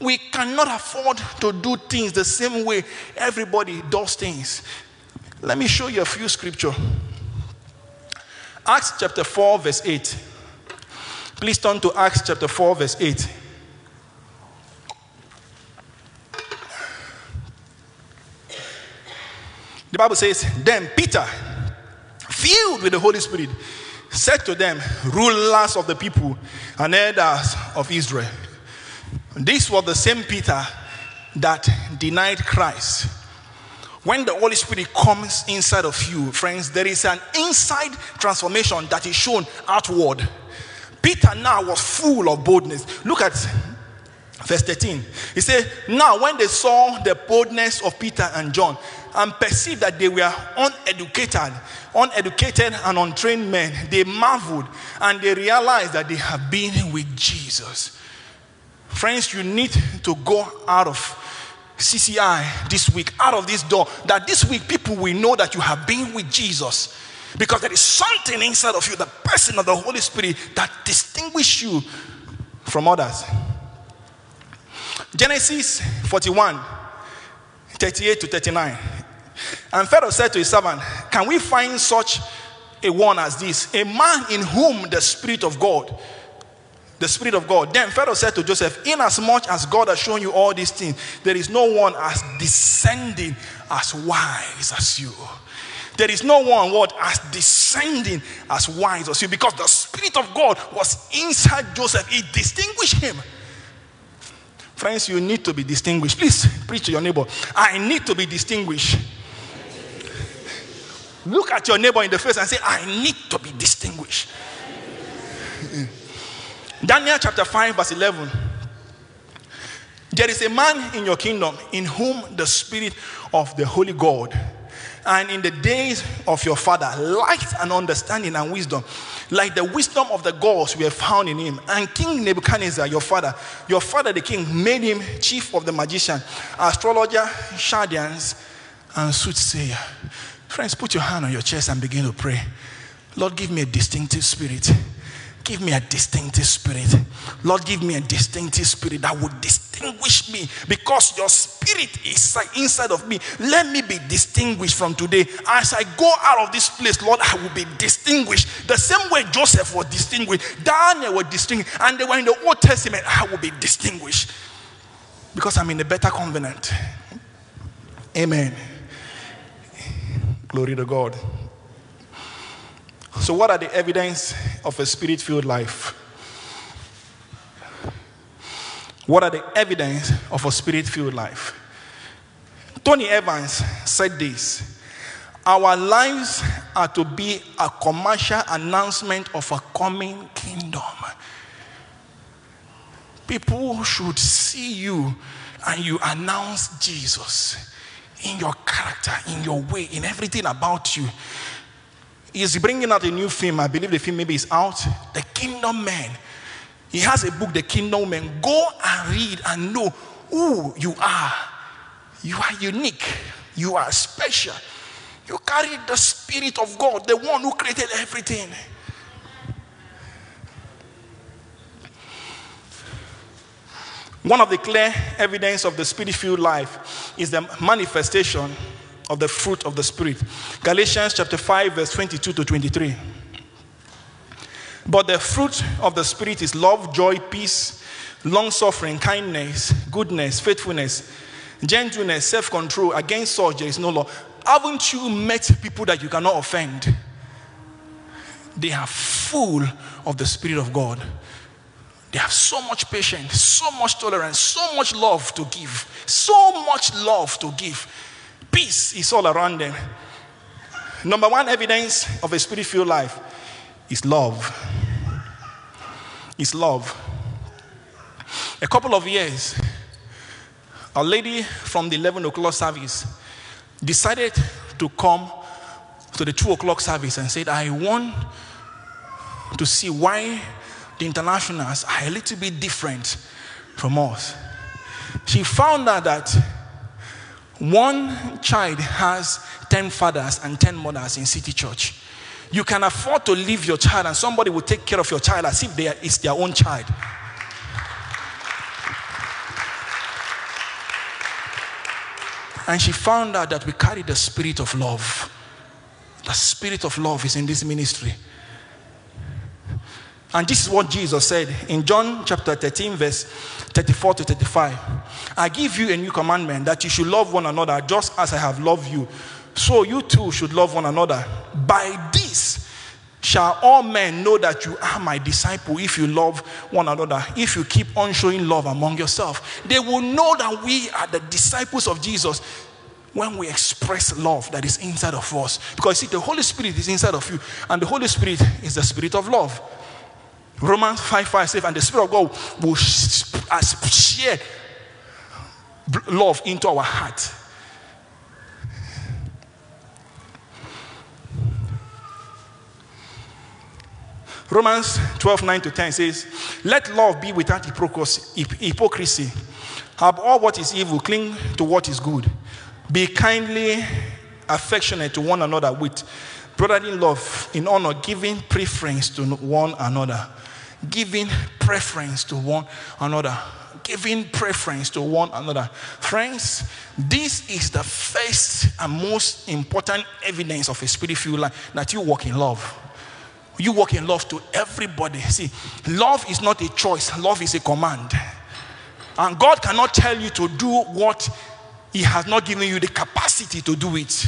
We 0.00 0.18
cannot 0.18 0.68
afford 0.68 1.18
to 1.40 1.52
do 1.52 1.76
things 1.76 2.12
the 2.12 2.24
same 2.24 2.64
way 2.64 2.84
everybody 3.16 3.82
does 3.90 4.16
things. 4.16 4.62
Let 5.40 5.58
me 5.58 5.66
show 5.66 5.88
you 5.88 6.02
a 6.02 6.04
few 6.04 6.28
scripture. 6.28 6.72
Acts 8.66 8.94
chapter 8.98 9.24
4 9.24 9.58
verse 9.58 9.82
8. 9.84 10.16
Please 11.36 11.58
turn 11.58 11.80
to 11.80 11.92
Acts 11.94 12.22
chapter 12.26 12.48
4 12.48 12.76
verse 12.76 12.96
8. 12.98 13.28
The 19.94 19.98
Bible 19.98 20.16
says, 20.16 20.44
Then 20.64 20.90
Peter, 20.96 21.24
filled 22.28 22.82
with 22.82 22.92
the 22.92 22.98
Holy 22.98 23.20
Spirit, 23.20 23.50
said 24.10 24.38
to 24.38 24.56
them, 24.56 24.80
Rulers 25.04 25.76
of 25.76 25.86
the 25.86 25.94
people 25.94 26.36
and 26.78 26.94
elders 26.94 27.54
of 27.76 27.88
Israel. 27.92 28.26
This 29.36 29.68
was 29.68 29.84
the 29.84 29.94
same 29.94 30.22
Peter 30.22 30.62
that 31.36 31.68
denied 31.98 32.38
Christ. 32.38 33.08
When 34.04 34.24
the 34.24 34.34
Holy 34.34 34.54
Spirit 34.54 34.92
comes 34.92 35.44
inside 35.48 35.84
of 35.84 36.00
you, 36.10 36.30
friends, 36.30 36.70
there 36.70 36.86
is 36.86 37.04
an 37.04 37.18
inside 37.38 37.92
transformation 38.18 38.86
that 38.90 39.06
is 39.06 39.16
shown 39.16 39.46
outward. 39.66 40.28
Peter 41.02 41.34
now 41.36 41.64
was 41.64 41.80
full 41.80 42.28
of 42.28 42.44
boldness. 42.44 43.04
Look 43.04 43.22
at 43.22 43.32
verse 44.44 44.62
13. 44.62 45.02
He 45.34 45.40
said, 45.40 45.70
Now, 45.88 46.22
when 46.22 46.36
they 46.36 46.46
saw 46.46 47.02
the 47.02 47.14
boldness 47.14 47.82
of 47.82 47.98
Peter 47.98 48.28
and 48.34 48.52
John 48.52 48.76
and 49.14 49.32
perceived 49.32 49.80
that 49.80 49.98
they 49.98 50.08
were 50.08 50.32
uneducated, 50.56 51.52
uneducated 51.94 52.74
and 52.84 52.98
untrained 52.98 53.50
men, 53.50 53.88
they 53.90 54.04
marveled 54.04 54.66
and 55.00 55.20
they 55.20 55.34
realized 55.34 55.94
that 55.94 56.08
they 56.08 56.16
have 56.16 56.50
been 56.50 56.92
with 56.92 57.16
Jesus. 57.16 57.98
Friends, 58.94 59.34
you 59.34 59.42
need 59.42 59.70
to 60.04 60.14
go 60.24 60.46
out 60.66 60.86
of 60.86 60.96
CCI 61.76 62.68
this 62.70 62.88
week, 62.94 63.12
out 63.18 63.34
of 63.34 63.46
this 63.46 63.62
door, 63.64 63.86
that 64.06 64.26
this 64.26 64.48
week 64.48 64.68
people 64.68 64.94
will 64.94 65.14
know 65.14 65.34
that 65.34 65.54
you 65.54 65.60
have 65.60 65.86
been 65.86 66.14
with 66.14 66.30
Jesus. 66.30 66.96
Because 67.36 67.60
there 67.60 67.72
is 67.72 67.80
something 67.80 68.40
inside 68.42 68.76
of 68.76 68.88
you, 68.88 68.94
the 68.94 69.06
person 69.06 69.58
of 69.58 69.66
the 69.66 69.74
Holy 69.74 70.00
Spirit, 70.00 70.36
that 70.54 70.70
distinguishes 70.84 71.62
you 71.62 71.80
from 72.62 72.86
others. 72.86 73.24
Genesis 75.16 75.80
41, 76.06 76.60
38 77.70 78.20
to 78.20 78.26
39. 78.28 78.78
And 79.72 79.88
Pharaoh 79.88 80.10
said 80.10 80.32
to 80.32 80.38
his 80.38 80.48
servant, 80.48 80.80
Can 81.10 81.26
we 81.26 81.40
find 81.40 81.80
such 81.80 82.20
a 82.82 82.90
one 82.90 83.18
as 83.18 83.36
this? 83.36 83.74
A 83.74 83.84
man 83.84 84.24
in 84.30 84.42
whom 84.42 84.88
the 84.88 85.00
Spirit 85.00 85.42
of 85.42 85.58
God, 85.58 85.98
the 86.98 87.08
Spirit 87.08 87.34
of 87.34 87.46
God. 87.48 87.74
Then 87.74 87.90
Pharaoh 87.90 88.14
said 88.14 88.34
to 88.36 88.44
Joseph, 88.44 88.86
Inasmuch 88.86 89.48
as 89.48 89.66
God 89.66 89.88
has 89.88 89.98
shown 89.98 90.22
you 90.22 90.32
all 90.32 90.54
these 90.54 90.70
things, 90.70 90.96
there 91.22 91.36
is 91.36 91.50
no 91.50 91.64
one 91.64 91.94
as 91.96 92.22
descending 92.38 93.34
as 93.70 93.94
wise 93.94 94.72
as 94.76 94.98
you. 95.00 95.10
There 95.96 96.10
is 96.10 96.24
no 96.24 96.40
one 96.40 96.72
what 96.72 96.92
as 97.00 97.18
descending 97.30 98.20
as 98.50 98.68
wise 98.68 99.08
as 99.08 99.22
you 99.22 99.28
because 99.28 99.54
the 99.54 99.66
Spirit 99.66 100.16
of 100.16 100.34
God 100.34 100.58
was 100.74 101.08
inside 101.14 101.74
Joseph. 101.74 102.06
It 102.10 102.32
distinguished 102.32 102.94
him. 102.94 103.16
Friends, 104.74 105.08
you 105.08 105.20
need 105.20 105.44
to 105.44 105.54
be 105.54 105.62
distinguished. 105.62 106.18
Please 106.18 106.46
preach 106.66 106.86
to 106.86 106.92
your 106.92 107.00
neighbor. 107.00 107.24
I 107.54 107.78
need 107.78 108.04
to 108.06 108.14
be 108.14 108.26
distinguished. 108.26 108.98
Look 111.26 111.52
at 111.52 111.66
your 111.68 111.78
neighbor 111.78 112.02
in 112.02 112.10
the 112.10 112.18
face 112.18 112.36
and 112.36 112.48
say, 112.48 112.58
I 112.62 112.84
need 112.84 113.14
to 113.30 113.38
be 113.38 113.52
distinguished. 113.52 114.28
Daniel 116.86 117.16
chapter 117.18 117.44
5, 117.44 117.76
verse 117.76 117.92
11. 117.92 118.30
There 120.10 120.28
is 120.28 120.42
a 120.42 120.50
man 120.50 120.94
in 120.94 121.04
your 121.04 121.16
kingdom 121.16 121.56
in 121.72 121.86
whom 121.86 122.36
the 122.36 122.46
spirit 122.46 122.94
of 123.32 123.56
the 123.56 123.64
Holy 123.64 123.92
God, 123.92 124.38
and 125.06 125.30
in 125.30 125.42
the 125.42 125.50
days 125.50 126.04
of 126.26 126.44
your 126.44 126.56
father, 126.56 126.90
light 127.02 127.44
and 127.60 127.72
understanding 127.72 128.36
and 128.36 128.52
wisdom, 128.52 128.84
like 129.30 129.54
the 129.54 129.64
wisdom 129.64 130.06
of 130.10 130.22
the 130.22 130.32
gods 130.32 130.76
we 130.76 130.84
have 130.84 130.94
found 130.94 131.28
in 131.28 131.38
him. 131.38 131.60
And 131.68 131.92
King 131.94 132.22
Nebuchadnezzar, 132.22 132.86
your 132.86 133.00
father, 133.00 133.34
your 133.68 133.80
father 133.80 134.12
the 134.12 134.20
king, 134.20 134.46
made 134.62 134.82
him 134.82 135.00
chief 135.20 135.54
of 135.54 135.64
the 135.64 135.72
magician, 135.72 136.20
astrologer, 136.58 137.28
Chaldeans, 137.56 138.34
and 138.96 139.14
soothsayer. 139.14 139.78
Friends, 140.48 140.74
put 140.74 140.94
your 140.94 141.02
hand 141.02 141.24
on 141.24 141.32
your 141.32 141.42
chest 141.42 141.68
and 141.68 141.80
begin 141.80 142.04
to 142.04 142.12
pray. 142.12 142.40
Lord, 143.16 143.36
give 143.36 143.50
me 143.50 143.62
a 143.62 143.66
distinctive 143.66 144.24
spirit. 144.24 144.70
Give 145.44 145.60
me 145.60 145.74
a 145.74 145.80
distinctive 145.80 146.46
spirit. 146.46 146.96
Lord, 147.44 147.66
give 147.66 147.82
me 147.82 147.96
a 147.96 148.00
distinctive 148.00 148.66
spirit 148.66 149.02
that 149.02 149.14
would 149.20 149.42
distinguish 149.42 150.32
me 150.32 150.48
because 150.66 151.16
your 151.18 151.28
spirit 151.28 152.06
is 152.06 152.38
inside 152.56 152.90
of 152.90 153.06
me. 153.06 153.18
Let 153.38 153.66
me 153.66 153.82
be 153.82 153.98
distinguished 154.08 154.74
from 154.74 154.94
today. 154.94 155.26
As 155.46 155.74
I 155.74 155.82
go 155.98 156.10
out 156.22 156.46
of 156.46 156.52
this 156.52 156.70
place, 156.70 157.02
Lord, 157.02 157.20
I 157.22 157.36
will 157.36 157.54
be 157.54 157.66
distinguished. 157.76 158.66
The 158.66 158.78
same 158.78 159.10
way 159.10 159.24
Joseph 159.32 159.74
was 159.74 159.84
distinguished, 159.86 160.64
Daniel 160.64 161.14
was 161.14 161.26
distinguished, 161.26 161.76
and 161.78 161.98
they 161.98 162.04
were 162.04 162.18
in 162.18 162.24
the 162.24 162.36
Old 162.46 162.62
Testament. 162.62 163.04
I 163.06 163.26
will 163.26 163.38
be 163.38 163.52
distinguished 163.60 164.30
because 165.34 165.58
I'm 165.58 165.68
in 165.68 165.78
a 165.78 165.84
better 165.84 166.08
covenant. 166.08 166.72
Amen. 168.16 168.54
Glory 170.48 170.74
to 170.74 170.86
God. 170.86 171.14
So, 173.20 173.34
what 173.34 173.50
are 173.50 173.58
the 173.58 173.72
evidence 173.74 174.34
of 174.64 174.78
a 174.78 174.86
spirit 174.86 175.20
filled 175.20 175.44
life? 175.44 176.00
What 179.06 179.22
are 179.22 179.30
the 179.30 179.44
evidence 179.56 180.12
of 180.30 180.44
a 180.44 180.50
spirit 180.50 180.86
filled 180.86 181.14
life? 181.14 181.58
Tony 182.82 183.08
Evans 183.08 183.52
said 183.84 184.18
this 184.18 184.78
Our 185.46 185.76
lives 185.76 186.42
are 186.74 186.88
to 186.88 187.04
be 187.04 187.40
a 187.58 187.70
commercial 187.70 188.40
announcement 188.50 189.34
of 189.34 189.50
a 189.52 189.60
coming 189.76 190.28
kingdom. 190.34 190.82
People 193.26 193.82
should 193.84 194.18
see 194.18 194.74
you 194.74 195.14
and 195.66 195.84
you 195.84 195.98
announce 196.02 196.78
Jesus 196.78 197.70
in 198.22 198.38
your 198.38 198.52
character, 198.66 199.12
in 199.30 199.44
your 199.44 199.60
way, 199.62 199.84
in 199.84 200.04
everything 200.04 200.46
about 200.46 200.96
you. 200.96 201.06
He's 202.34 202.58
bringing 202.58 202.90
out 202.90 203.04
a 203.04 203.10
new 203.12 203.28
film. 203.28 203.60
I 203.60 203.68
believe 203.68 203.92
the 203.92 203.98
film 203.98 204.16
maybe 204.16 204.34
is 204.34 204.48
out. 204.50 204.84
The 205.14 205.22
Kingdom 205.32 205.84
Man. 205.84 206.10
He 206.90 206.98
has 206.98 207.22
a 207.22 207.30
book, 207.30 207.52
The 207.54 207.62
Kingdom 207.62 208.10
Man. 208.10 208.40
Go 208.42 208.66
and 208.84 209.08
read 209.10 209.40
and 209.46 209.72
know 209.72 209.88
who 210.30 210.74
you 210.76 210.96
are. 211.00 211.32
You 212.24 212.36
are 212.36 212.52
unique. 212.60 213.04
You 213.54 213.76
are 213.76 213.90
special. 213.92 214.54
You 215.28 215.38
carry 215.46 215.76
the 215.86 215.94
Spirit 215.94 216.58
of 216.58 216.76
God, 216.76 217.06
the 217.06 217.16
one 217.16 217.40
who 217.40 217.52
created 217.52 217.88
everything. 217.98 218.48
One 224.24 224.40
of 224.40 224.50
the 224.50 224.58
clear 224.58 224.92
evidence 225.18 225.64
of 225.64 225.76
the 225.76 225.84
spirit 225.84 226.14
filled 226.14 226.40
life 226.40 227.12
is 227.18 227.30
the 227.30 227.42
manifestation 227.60 228.50
of 229.10 229.18
the 229.18 229.28
fruit 229.28 229.64
of 229.64 229.76
the 229.76 229.82
Spirit. 229.82 230.22
Galatians 230.62 231.14
chapter 231.14 231.36
5, 231.36 231.72
verse 231.72 231.92
22 231.92 232.32
to 232.32 232.44
23. 232.44 232.94
But 234.86 235.06
the 235.06 235.18
fruit 235.18 235.62
of 235.80 235.94
the 235.94 236.04
Spirit 236.04 236.42
is 236.42 236.54
love, 236.54 236.92
joy, 236.92 237.18
peace, 237.18 237.82
long 238.24 238.50
suffering, 238.50 238.98
kindness, 238.98 239.72
goodness, 239.90 240.40
faithfulness, 240.40 241.10
gentleness, 241.64 242.26
self 242.26 242.50
control. 242.50 242.92
Against 242.92 243.34
such 243.34 243.58
there 243.58 243.68
is 243.68 243.78
no 243.78 243.90
law. 243.90 244.06
Haven't 244.44 244.92
you 244.92 245.08
met 245.08 245.50
people 245.62 245.84
that 245.86 246.02
you 246.02 246.08
cannot 246.08 246.36
offend? 246.36 246.94
They 248.56 248.72
are 248.72 248.86
full 248.86 249.62
of 250.06 250.16
the 250.16 250.26
Spirit 250.26 250.58
of 250.58 250.72
God. 250.72 251.02
They 252.12 252.18
have 252.20 252.32
so 252.32 252.62
much 252.62 252.88
patience, 252.90 253.40
so 253.40 253.70
much 253.72 253.98
tolerance, 253.98 254.38
so 254.38 254.76
much 254.76 254.94
love 254.94 255.34
to 255.34 255.44
give, 255.46 255.90
so 256.06 256.64
much 256.64 256.94
love 256.94 257.36
to 257.40 257.50
give. 257.56 257.88
Peace 258.54 258.94
is 258.94 259.12
all 259.12 259.26
around 259.26 259.58
them. 259.58 259.74
Number 261.04 261.28
one 261.28 261.48
evidence 261.48 262.22
of 262.22 262.32
a 262.32 262.38
spirit 262.38 262.64
filled 262.64 262.86
life 262.86 263.18
is 263.90 264.04
love. 264.04 264.38
Is 266.38 266.54
love. 266.54 266.96
A 268.62 268.68
couple 268.68 268.94
of 268.94 269.06
years, 269.08 269.60
a 270.94 271.02
lady 271.02 271.42
from 271.42 271.88
the 271.88 271.96
11 271.96 272.24
o'clock 272.26 272.52
service 272.52 273.06
decided 273.82 274.32
to 274.78 274.88
come 274.90 275.28
to 276.16 276.24
the 276.24 276.32
2 276.32 276.52
o'clock 276.52 276.80
service 276.80 277.18
and 277.18 277.28
said, 277.28 277.48
I 277.48 277.70
want 277.70 278.14
to 279.58 279.66
see 279.66 279.90
why 279.90 280.40
the 281.00 281.06
internationals 281.06 281.84
are 281.84 282.06
a 282.06 282.10
little 282.10 282.36
bit 282.38 282.60
different 282.60 283.16
from 283.74 283.98
us. 283.98 284.36
She 285.26 285.42
found 285.42 285.88
out 285.88 286.04
that 286.04 286.36
one 287.72 288.40
child 288.40 288.78
has 288.78 289.44
10 289.70 289.90
fathers 289.90 290.40
and 290.42 290.60
10 290.60 290.74
mothers 290.76 291.16
in 291.16 291.26
City 291.26 291.52
Church. 291.52 292.00
You 292.50 292.64
can 292.64 292.84
afford 292.84 293.24
to 293.26 293.32
leave 293.32 293.64
your 293.64 293.76
child, 293.76 294.06
and 294.06 294.16
somebody 294.16 294.50
will 294.50 294.60
take 294.60 294.84
care 294.84 295.00
of 295.00 295.10
your 295.10 295.20
child 295.20 295.46
as 295.46 295.62
if 295.62 295.74
they 295.74 295.88
are, 295.88 295.96
it's 296.02 296.18
their 296.18 296.32
own 296.32 296.52
child. 296.52 296.86
And 302.66 302.80
she 302.80 302.92
found 302.92 303.36
out 303.36 303.50
that 303.50 303.66
we 303.66 303.72
carry 303.72 304.02
the 304.02 304.16
spirit 304.16 304.60
of 304.60 304.74
love. 304.74 305.30
The 306.24 306.32
spirit 306.32 306.84
of 306.84 306.96
love 306.96 307.24
is 307.24 307.36
in 307.36 307.44
this 307.44 307.62
ministry. 307.64 308.14
And 310.34 310.48
this 310.48 310.62
is 310.62 310.68
what 310.68 310.90
Jesus 310.90 311.24
said 311.24 311.48
in 311.68 311.84
John 311.84 312.24
chapter 312.24 312.56
13, 312.56 312.94
verse 312.94 313.22
34 313.22 314.14
to 314.14 314.24
35. 314.24 314.76
I 315.36 315.48
give 315.48 315.78
you 315.78 315.90
a 315.90 315.96
new 315.96 316.10
commandment 316.10 316.64
that 316.64 316.82
you 316.82 316.90
should 316.90 317.06
love 317.06 317.32
one 317.32 317.46
another 317.46 317.80
just 317.86 318.18
as 318.18 318.32
I 318.32 318.38
have 318.38 318.58
loved 318.58 318.90
you. 318.90 319.06
So 319.54 319.84
you 319.84 320.02
too 320.02 320.32
should 320.32 320.52
love 320.52 320.74
one 320.74 320.86
another. 320.86 321.24
By 321.54 322.10
this 322.12 322.68
shall 323.20 323.58
all 323.62 323.84
men 323.84 324.24
know 324.24 324.36
that 324.38 324.66
you 324.66 324.76
are 324.82 324.98
my 324.98 325.18
disciple 325.18 325.78
if 325.78 325.96
you 325.96 326.08
love 326.08 326.40
one 326.72 326.88
another, 326.88 327.24
if 327.36 327.54
you 327.54 327.64
keep 327.64 327.96
on 327.96 328.12
showing 328.12 328.48
love 328.48 328.66
among 328.66 328.98
yourself. 328.98 329.62
They 329.66 329.78
will 329.78 330.00
know 330.00 330.34
that 330.36 330.64
we 330.64 330.90
are 330.90 331.06
the 331.06 331.20
disciples 331.20 331.86
of 331.86 332.02
Jesus 332.02 332.40
when 333.12 333.38
we 333.38 333.48
express 333.48 334.18
love 334.18 334.50
that 334.50 334.64
is 334.64 334.78
inside 334.78 335.14
of 335.14 335.32
us. 335.32 335.60
Because 335.76 336.00
see, 336.00 336.08
the 336.08 336.18
Holy 336.18 336.42
Spirit 336.42 336.76
is 336.76 336.88
inside 336.88 337.14
of 337.14 337.30
you, 337.30 337.38
and 337.70 337.80
the 337.80 337.86
Holy 337.86 338.08
Spirit 338.08 338.42
is 338.64 338.74
the 338.74 338.82
spirit 338.82 339.14
of 339.14 339.28
love. 339.28 339.60
Romans 340.60 341.00
5 341.00 341.28
5 341.28 341.50
says, 341.50 341.64
and 341.64 341.76
the 341.76 341.80
Spirit 341.80 342.04
of 342.04 342.10
God 342.10 342.64
will 342.64 342.74
share 342.74 344.38
love 346.08 346.40
into 346.44 346.68
our 346.68 346.82
heart. 346.82 347.34
Romans 354.50 354.98
12 355.18 355.42
9 355.42 355.60
to 355.62 355.70
10 355.70 355.92
says, 355.92 356.26
Let 356.64 356.94
love 356.94 357.20
be 357.20 357.32
without 357.32 357.64
hypocrisy. 357.64 358.44
hyp- 358.44 358.60
hypocrisy. 358.60 359.30
Abhor 360.00 360.38
what 360.38 360.58
is 360.58 360.74
evil, 360.74 361.00
cling 361.00 361.34
to 361.56 361.64
what 361.64 361.88
is 361.88 361.98
good. 361.98 362.30
Be 362.92 363.06
kindly 363.06 363.84
affectionate 364.48 365.14
to 365.14 365.20
one 365.20 365.42
another 365.42 365.72
with 365.72 366.02
Brotherly 366.56 366.92
love 366.92 367.50
in 367.52 367.66
honor, 367.66 367.94
giving 367.94 368.40
preference 368.42 369.10
to 369.10 369.24
one 369.24 369.74
another. 369.78 370.28
Giving 370.90 371.28
preference 371.58 372.24
to 372.24 372.36
one 372.36 372.66
another. 373.00 373.36
Giving 373.82 374.24
preference 374.28 374.90
to 374.90 375.02
one 375.02 375.30
another. 375.32 375.68
Friends, 376.00 376.68
this 376.96 377.48
is 377.50 377.70
the 377.70 377.82
first 377.82 378.68
and 378.80 378.92
most 378.92 379.48
important 379.48 380.04
evidence 380.24 380.68
of 380.68 380.82
a 380.82 380.86
spirit 380.86 381.16
filled 381.16 381.40
life 381.40 381.70
that 381.74 381.92
you 381.92 382.00
walk 382.00 382.26
in 382.26 382.36
love. 382.36 382.80
You 383.58 383.72
walk 383.72 383.94
in 383.94 384.06
love 384.06 384.26
to 384.28 384.40
everybody. 384.52 385.20
See, 385.20 385.50
love 385.88 386.28
is 386.28 386.42
not 386.42 386.60
a 386.60 386.68
choice, 386.74 387.16
love 387.18 387.40
is 387.42 387.54
a 387.54 387.60
command. 387.60 388.12
And 389.16 389.38
God 389.38 389.62
cannot 389.62 389.94
tell 389.94 390.18
you 390.18 390.30
to 390.30 390.48
do 390.48 390.82
what 390.82 391.28
He 391.92 392.02
has 392.02 392.26
not 392.26 392.44
given 392.44 392.66
you 392.68 392.80
the 392.80 392.88
capacity 392.88 393.60
to 393.60 393.76
do 393.76 393.96
it. 393.96 394.26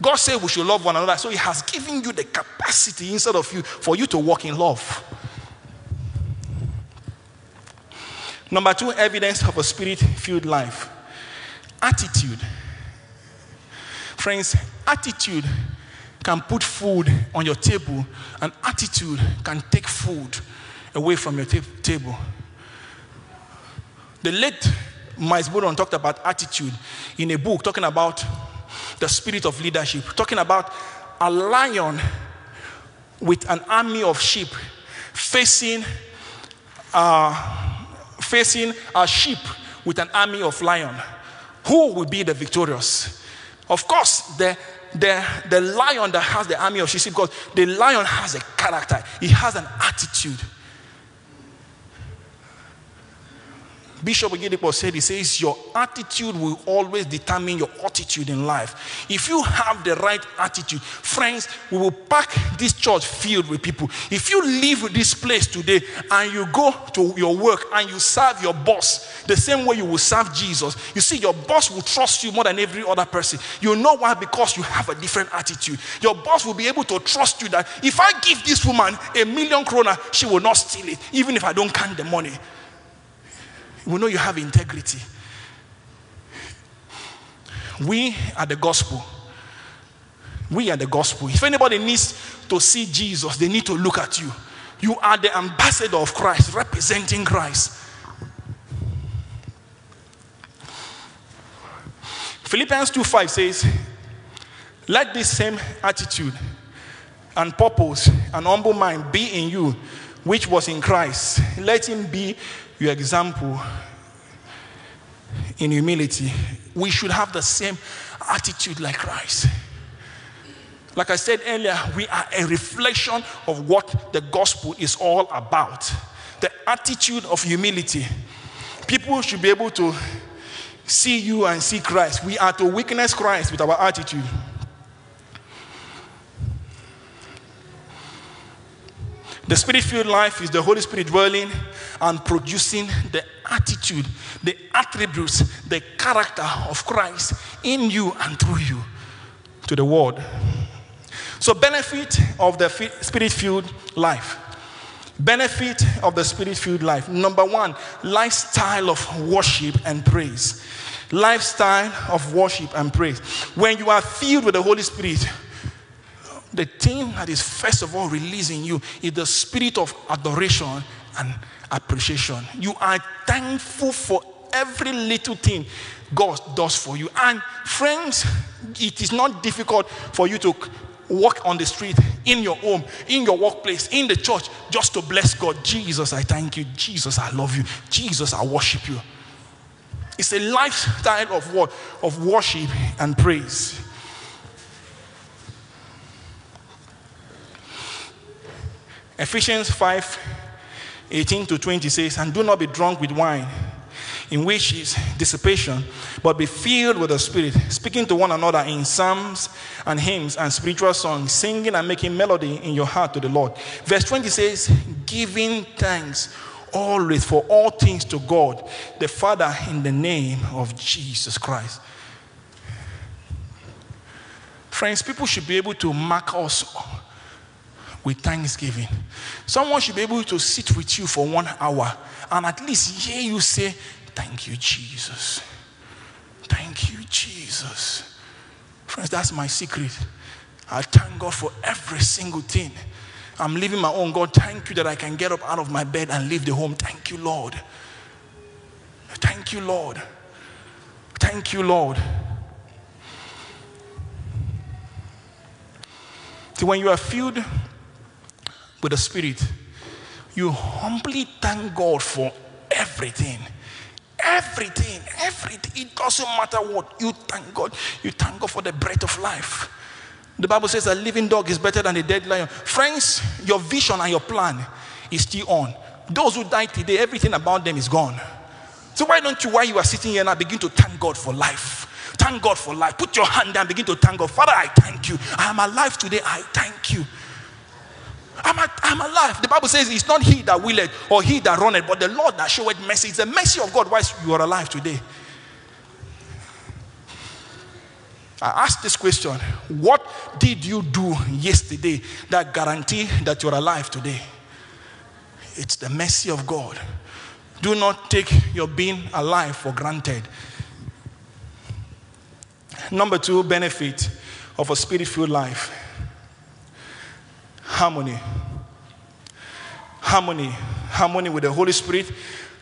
God 0.00 0.16
said 0.16 0.40
we 0.40 0.48
should 0.48 0.66
love 0.66 0.84
one 0.84 0.96
another, 0.96 1.16
so 1.16 1.28
He 1.28 1.36
has 1.36 1.62
given 1.62 2.02
you 2.02 2.12
the 2.12 2.24
capacity 2.24 3.12
inside 3.12 3.36
of 3.36 3.52
you 3.52 3.62
for 3.62 3.96
you 3.96 4.06
to 4.06 4.18
walk 4.18 4.44
in 4.44 4.56
love. 4.56 5.04
Number 8.52 8.74
two, 8.74 8.92
evidence 8.92 9.42
of 9.48 9.56
a 9.56 9.64
spirit 9.64 9.98
filled 9.98 10.44
life 10.44 10.90
attitude. 11.80 12.38
Friends, 14.18 14.54
attitude 14.86 15.46
can 16.22 16.42
put 16.42 16.62
food 16.62 17.10
on 17.34 17.46
your 17.46 17.54
table, 17.54 18.06
and 18.42 18.52
attitude 18.62 19.18
can 19.42 19.62
take 19.70 19.88
food 19.88 20.38
away 20.94 21.16
from 21.16 21.38
your 21.38 21.46
ta- 21.46 21.60
table. 21.80 22.14
The 24.22 24.32
late 24.32 24.70
Myles 25.16 25.50
Munroe 25.50 25.72
talked 25.72 25.94
about 25.94 26.24
attitude 26.24 26.74
in 27.16 27.30
a 27.30 27.38
book 27.38 27.62
talking 27.62 27.84
about 27.84 28.22
the 28.98 29.08
spirit 29.08 29.46
of 29.46 29.58
leadership, 29.62 30.04
talking 30.14 30.38
about 30.38 30.70
a 31.18 31.30
lion 31.30 31.98
with 33.18 33.48
an 33.48 33.60
army 33.60 34.02
of 34.02 34.20
sheep 34.20 34.48
facing 35.14 35.82
uh, 36.92 37.71
facing 38.32 38.72
a 38.94 39.06
sheep 39.06 39.38
with 39.84 39.98
an 39.98 40.08
army 40.14 40.40
of 40.40 40.60
lion. 40.62 40.94
Who 41.66 41.92
will 41.92 42.06
be 42.06 42.22
the 42.22 42.32
victorious? 42.32 43.22
Of 43.68 43.86
course, 43.86 44.36
the, 44.38 44.56
the, 44.94 45.22
the 45.50 45.60
lion 45.60 46.10
that 46.12 46.22
has 46.22 46.46
the 46.46 46.58
army 46.58 46.80
of 46.80 46.88
sheep, 46.88 47.04
because 47.12 47.30
the 47.54 47.66
lion 47.66 48.06
has 48.06 48.34
a 48.34 48.40
character, 48.56 49.04
he 49.20 49.28
has 49.28 49.54
an 49.56 49.66
attitude. 49.80 50.40
Bishop 54.04 54.32
Oyedepo 54.32 54.72
said, 54.72 54.94
he 54.94 55.00
says, 55.00 55.40
your 55.40 55.56
attitude 55.74 56.34
will 56.34 56.58
always 56.66 57.06
determine 57.06 57.58
your 57.58 57.68
attitude 57.84 58.28
in 58.30 58.46
life. 58.46 59.06
If 59.08 59.28
you 59.28 59.42
have 59.42 59.84
the 59.84 59.94
right 59.96 60.24
attitude, 60.38 60.82
friends, 60.82 61.48
we 61.70 61.78
will 61.78 61.92
pack 61.92 62.58
this 62.58 62.72
church 62.72 63.06
filled 63.06 63.48
with 63.48 63.62
people. 63.62 63.88
If 64.10 64.30
you 64.30 64.42
leave 64.44 64.92
this 64.92 65.14
place 65.14 65.46
today 65.46 65.80
and 66.10 66.32
you 66.32 66.46
go 66.52 66.74
to 66.94 67.14
your 67.16 67.36
work 67.36 67.66
and 67.72 67.88
you 67.88 67.98
serve 67.98 68.42
your 68.42 68.54
boss 68.54 69.22
the 69.24 69.36
same 69.36 69.66
way 69.66 69.76
you 69.76 69.84
will 69.84 69.98
serve 69.98 70.34
Jesus, 70.34 70.76
you 70.94 71.00
see, 71.00 71.18
your 71.18 71.34
boss 71.34 71.70
will 71.70 71.82
trust 71.82 72.24
you 72.24 72.32
more 72.32 72.44
than 72.44 72.58
every 72.58 72.84
other 72.84 73.04
person. 73.04 73.38
You 73.60 73.76
know 73.76 73.96
why? 73.96 74.14
Because 74.14 74.56
you 74.56 74.62
have 74.64 74.88
a 74.88 74.94
different 74.94 75.28
attitude. 75.32 75.78
Your 76.00 76.14
boss 76.14 76.44
will 76.44 76.54
be 76.54 76.66
able 76.66 76.84
to 76.84 76.98
trust 77.00 77.40
you 77.42 77.48
that 77.50 77.68
if 77.82 78.00
I 78.00 78.18
give 78.20 78.42
this 78.44 78.64
woman 78.64 78.98
a 79.16 79.24
million 79.24 79.64
kroner, 79.64 79.96
she 80.10 80.26
will 80.26 80.40
not 80.40 80.54
steal 80.54 80.88
it, 80.88 80.98
even 81.12 81.36
if 81.36 81.44
I 81.44 81.52
don't 81.52 81.72
count 81.72 81.96
the 81.96 82.04
money 82.04 82.32
we 83.86 83.98
know 83.98 84.06
you 84.06 84.18
have 84.18 84.38
integrity. 84.38 84.98
We 87.84 88.14
are 88.36 88.46
the 88.46 88.56
gospel. 88.56 89.02
We 90.50 90.70
are 90.70 90.76
the 90.76 90.86
gospel. 90.86 91.28
If 91.28 91.42
anybody 91.42 91.78
needs 91.78 92.14
to 92.48 92.60
see 92.60 92.86
Jesus, 92.86 93.36
they 93.36 93.48
need 93.48 93.66
to 93.66 93.74
look 93.74 93.98
at 93.98 94.20
you. 94.20 94.30
You 94.80 94.98
are 94.98 95.16
the 95.16 95.36
ambassador 95.36 95.96
of 95.96 96.12
Christ, 96.12 96.54
representing 96.54 97.24
Christ. 97.24 97.78
Philippians 102.44 102.90
2 102.90 103.02
5 103.02 103.30
says, 103.30 103.66
Let 104.86 105.14
this 105.14 105.34
same 105.34 105.58
attitude 105.82 106.34
and 107.34 107.56
purpose 107.56 108.08
and 108.34 108.44
humble 108.46 108.74
mind 108.74 109.10
be 109.10 109.28
in 109.28 109.48
you, 109.48 109.74
which 110.24 110.46
was 110.48 110.68
in 110.68 110.82
Christ. 110.82 111.40
Let 111.58 111.88
him 111.88 112.06
be 112.06 112.36
your 112.82 112.92
example 112.92 113.58
in 115.58 115.70
humility. 115.70 116.32
We 116.74 116.90
should 116.90 117.10
have 117.10 117.32
the 117.32 117.42
same 117.42 117.78
attitude 118.28 118.80
like 118.80 118.98
Christ. 118.98 119.46
Like 120.94 121.10
I 121.10 121.16
said 121.16 121.40
earlier, 121.46 121.78
we 121.96 122.06
are 122.08 122.26
a 122.36 122.44
reflection 122.46 123.22
of 123.46 123.68
what 123.68 124.12
the 124.12 124.20
gospel 124.20 124.74
is 124.78 124.96
all 124.96 125.28
about 125.30 125.90
the 126.42 126.50
attitude 126.66 127.24
of 127.26 127.42
humility. 127.42 128.04
People 128.86 129.22
should 129.22 129.40
be 129.40 129.48
able 129.48 129.70
to 129.70 129.94
see 130.84 131.20
you 131.20 131.46
and 131.46 131.62
see 131.62 131.78
Christ. 131.78 132.24
We 132.24 132.36
are 132.36 132.52
to 132.54 132.66
witness 132.66 133.14
Christ 133.14 133.52
with 133.52 133.60
our 133.60 133.80
attitude. 133.80 134.24
The 139.52 139.58
spirit 139.58 139.84
filled 139.84 140.06
life 140.06 140.40
is 140.40 140.48
the 140.48 140.62
Holy 140.62 140.80
Spirit 140.80 141.08
dwelling 141.08 141.50
and 142.00 142.24
producing 142.24 142.86
the 143.10 143.22
attitude, 143.50 144.06
the 144.42 144.56
attributes, 144.72 145.40
the 145.64 145.82
character 145.98 146.48
of 146.70 146.86
Christ 146.86 147.34
in 147.62 147.90
you 147.90 148.16
and 148.22 148.40
through 148.40 148.60
you 148.60 148.82
to 149.66 149.76
the 149.76 149.84
world. 149.84 150.22
So, 151.38 151.52
benefit 151.52 152.18
of 152.40 152.56
the 152.56 152.70
spirit 153.02 153.30
filled 153.30 153.70
life. 153.94 154.38
Benefit 155.20 155.82
of 156.02 156.14
the 156.14 156.24
spirit 156.24 156.56
filled 156.56 156.82
life. 156.82 157.10
Number 157.10 157.44
one, 157.44 157.74
lifestyle 158.02 158.88
of 158.88 159.28
worship 159.28 159.76
and 159.84 160.02
praise. 160.02 160.64
Lifestyle 161.10 161.92
of 162.10 162.34
worship 162.34 162.70
and 162.74 162.90
praise. 162.90 163.20
When 163.54 163.76
you 163.76 163.90
are 163.90 164.00
filled 164.00 164.46
with 164.46 164.54
the 164.54 164.62
Holy 164.62 164.80
Spirit, 164.80 165.28
the 166.54 166.64
thing 166.64 167.10
that 167.12 167.28
is 167.28 167.40
first 167.42 167.82
of 167.82 167.94
all 167.96 168.08
releasing 168.08 168.64
you 168.64 168.80
is 169.00 169.12
the 169.12 169.26
spirit 169.26 169.78
of 169.78 169.94
adoration 170.08 170.82
and 171.18 171.34
appreciation. 171.70 172.44
You 172.58 172.74
are 172.80 172.98
thankful 173.26 173.92
for 173.92 174.22
every 174.52 174.92
little 174.92 175.34
thing 175.34 175.66
God 176.14 176.40
does 176.54 176.76
for 176.76 176.96
you. 176.96 177.08
And 177.16 177.42
friends, 177.64 178.24
it 178.78 179.00
is 179.00 179.12
not 179.12 179.42
difficult 179.42 179.88
for 179.88 180.26
you 180.26 180.38
to 180.38 180.54
walk 181.08 181.40
on 181.44 181.58
the 181.58 181.66
street, 181.66 181.96
in 182.24 182.42
your 182.42 182.56
home, 182.56 182.84
in 183.08 183.24
your 183.24 183.36
workplace, 183.36 183.88
in 183.88 184.08
the 184.08 184.16
church, 184.16 184.48
just 184.70 184.94
to 184.94 185.02
bless 185.02 185.34
God. 185.34 185.62
Jesus, 185.64 186.12
I 186.12 186.22
thank 186.22 186.56
you. 186.56 186.64
Jesus, 186.76 187.18
I 187.18 187.30
love 187.30 187.56
you. 187.56 187.64
Jesus, 187.90 188.32
I 188.32 188.44
worship 188.44 188.88
you. 188.88 188.98
It's 190.18 190.32
a 190.32 190.38
lifestyle 190.38 191.32
of 191.34 191.52
what? 191.54 191.72
Of 192.02 192.24
worship 192.24 192.70
and 193.00 193.16
praise. 193.16 193.80
Ephesians 199.22 199.70
5 199.70 200.18
18 201.12 201.46
to 201.46 201.56
20 201.56 201.88
says, 201.88 202.18
And 202.18 202.34
do 202.34 202.42
not 202.42 202.58
be 202.58 202.66
drunk 202.66 203.00
with 203.00 203.12
wine, 203.12 203.46
in 204.32 204.44
which 204.44 204.72
is 204.72 204.96
dissipation, 205.16 205.84
but 206.24 206.36
be 206.36 206.46
filled 206.46 206.98
with 206.98 207.10
the 207.10 207.18
Spirit, 207.20 207.54
speaking 207.68 208.04
to 208.06 208.16
one 208.16 208.32
another 208.32 208.58
in 208.66 208.84
psalms 208.84 209.48
and 209.86 210.00
hymns 210.00 210.36
and 210.36 210.52
spiritual 210.52 210.92
songs, 210.92 211.30
singing 211.30 211.72
and 211.72 211.86
making 211.86 212.16
melody 212.16 212.56
in 212.64 212.74
your 212.74 212.86
heart 212.86 213.14
to 213.14 213.20
the 213.20 213.28
Lord. 213.28 213.56
Verse 213.84 214.02
20 214.04 214.28
says, 214.28 214.76
Giving 215.06 215.66
thanks 215.76 216.34
always 216.72 217.24
for 217.24 217.42
all 217.42 217.70
things 217.70 218.04
to 218.06 218.18
God, 218.18 218.68
the 218.98 219.06
Father, 219.06 219.54
in 219.70 219.84
the 219.84 219.92
name 219.92 220.40
of 220.52 220.74
Jesus 220.74 221.38
Christ. 221.38 221.80
Friends, 224.70 225.00
people 225.00 225.26
should 225.26 225.46
be 225.46 225.58
able 225.58 225.74
to 225.74 225.92
mark 225.92 226.34
us 226.34 226.64
with 228.04 228.18
thanksgiving. 228.18 228.88
Someone 229.46 229.80
should 229.80 229.96
be 229.96 230.02
able 230.02 230.22
to 230.24 230.38
sit 230.38 230.76
with 230.76 230.98
you 230.98 231.06
for 231.06 231.26
one 231.26 231.48
hour 231.60 231.96
and 232.30 232.46
at 232.46 232.60
least 232.66 233.06
hear 233.06 233.20
you 233.20 233.40
say, 233.40 233.74
Thank 234.14 234.46
you, 234.46 234.56
Jesus. 234.56 235.42
Thank 236.42 236.92
you, 236.92 237.02
Jesus. 237.04 238.18
Friends, 238.86 239.08
that's 239.08 239.32
my 239.32 239.46
secret. 239.46 239.98
I 240.70 240.82
thank 240.82 241.18
God 241.18 241.32
for 241.32 241.50
every 241.64 242.00
single 242.00 242.42
thing. 242.42 242.72
I'm 243.38 243.54
living 243.54 243.80
my 243.80 243.90
own. 243.92 244.12
God, 244.12 244.34
thank 244.34 244.68
you 244.68 244.74
that 244.76 244.86
I 244.86 244.94
can 244.94 245.16
get 245.16 245.32
up 245.32 245.40
out 245.48 245.58
of 245.58 245.70
my 245.70 245.84
bed 245.84 246.10
and 246.10 246.28
leave 246.28 246.44
the 246.44 246.54
home. 246.54 246.74
Thank 246.74 247.10
you, 247.10 247.18
Lord. 247.18 247.58
Thank 249.08 249.52
you, 249.52 249.60
Lord. 249.62 250.00
Thank 251.18 251.52
you, 251.52 251.62
Lord. 251.62 251.96
See, 256.54 256.66
when 256.66 256.80
you 256.80 256.90
are 256.90 256.96
filled 256.96 257.42
with 258.82 258.90
the 258.90 258.96
Spirit, 258.96 259.42
you 260.34 260.50
humbly 260.50 261.24
thank 261.40 261.74
God 261.74 262.02
for 262.02 262.32
everything. 262.70 263.38
Everything, 264.24 265.00
everything. 265.20 265.82
It 265.82 265.94
doesn't 265.94 266.24
matter 266.24 266.58
what. 266.58 266.94
You 267.00 267.12
thank 267.12 267.52
God. 267.54 267.74
You 268.02 268.10
thank 268.12 268.40
God 268.40 268.50
for 268.50 268.62
the 268.62 268.72
breath 268.72 269.02
of 269.02 269.18
life. 269.18 269.70
The 270.38 270.48
Bible 270.48 270.68
says 270.68 270.86
a 270.86 270.94
living 270.94 271.28
dog 271.28 271.50
is 271.50 271.58
better 271.58 271.82
than 271.82 271.96
a 271.96 272.02
dead 272.02 272.26
lion. 272.26 272.48
Friends, 272.48 273.22
your 273.44 273.58
vision 273.58 274.00
and 274.00 274.10
your 274.10 274.20
plan 274.20 274.64
is 275.10 275.22
still 275.22 275.48
on. 275.48 275.74
Those 276.08 276.36
who 276.36 276.44
died 276.44 276.72
today, 276.72 276.98
everything 276.98 277.34
about 277.34 277.64
them 277.64 277.76
is 277.76 277.88
gone. 277.88 278.18
So 278.94 279.06
why 279.06 279.20
don't 279.20 279.42
you, 279.42 279.50
while 279.50 279.64
you 279.64 279.78
are 279.78 279.84
sitting 279.84 280.12
here 280.12 280.24
now, 280.24 280.34
begin 280.34 280.58
to 280.60 280.68
thank 280.68 280.98
God 280.98 281.16
for 281.16 281.32
life? 281.32 282.14
Thank 282.18 282.42
God 282.42 282.58
for 282.58 282.74
life. 282.74 282.98
Put 282.98 283.16
your 283.16 283.26
hand 283.26 283.54
down, 283.54 283.66
begin 283.66 283.84
to 283.86 283.96
thank 283.96 284.18
God. 284.18 284.30
Father, 284.30 284.52
I 284.54 284.66
thank 284.68 285.08
you. 285.08 285.18
I 285.36 285.50
am 285.50 285.58
alive 285.58 285.98
today. 285.98 286.20
I 286.24 286.42
thank 286.52 286.92
you. 286.92 287.04
I'm, 288.44 288.58
a, 288.58 288.70
I'm 288.82 289.00
alive. 289.00 289.40
The 289.40 289.48
Bible 289.48 289.68
says 289.68 289.88
it's 289.90 290.06
not 290.06 290.22
he 290.22 290.42
that 290.42 290.62
willeth 290.62 290.90
or 291.10 291.22
he 291.22 291.40
that 291.40 291.58
runneth, 291.58 291.86
but 291.86 292.00
the 292.00 292.08
Lord 292.08 292.36
that 292.38 292.50
showeth 292.50 292.80
mercy. 292.86 293.08
It's 293.08 293.18
the 293.18 293.26
mercy 293.26 293.60
of 293.60 293.72
God 293.72 293.90
why 293.90 294.02
you 294.24 294.32
are 294.34 294.40
alive 294.40 294.68
today. 294.68 294.98
I 298.40 298.64
asked 298.64 298.82
this 298.82 298.96
question 298.96 299.34
What 299.68 300.04
did 300.38 300.64
you 300.64 300.82
do 300.82 301.14
yesterday 301.30 302.00
that 302.30 302.52
guarantee 302.52 303.04
that 303.24 303.42
you're 303.42 303.54
alive 303.54 303.90
today? 303.90 304.20
It's 305.54 305.76
the 305.76 305.88
mercy 305.88 306.30
of 306.30 306.46
God. 306.46 306.80
Do 307.60 307.76
not 307.76 308.10
take 308.10 308.32
your 308.54 308.66
being 308.66 309.04
alive 309.14 309.54
for 309.54 309.72
granted. 309.72 310.22
Number 312.90 313.18
two 313.18 313.44
benefit 313.44 314.10
of 314.58 314.70
a 314.70 314.76
spirit 314.76 315.06
filled 315.06 315.28
life 315.28 315.81
harmony. 317.72 318.18
Harmony. 320.00 320.50
Harmony 320.90 321.30
with 321.30 321.42
the 321.42 321.52
Holy 321.52 321.72
Spirit, 321.72 322.12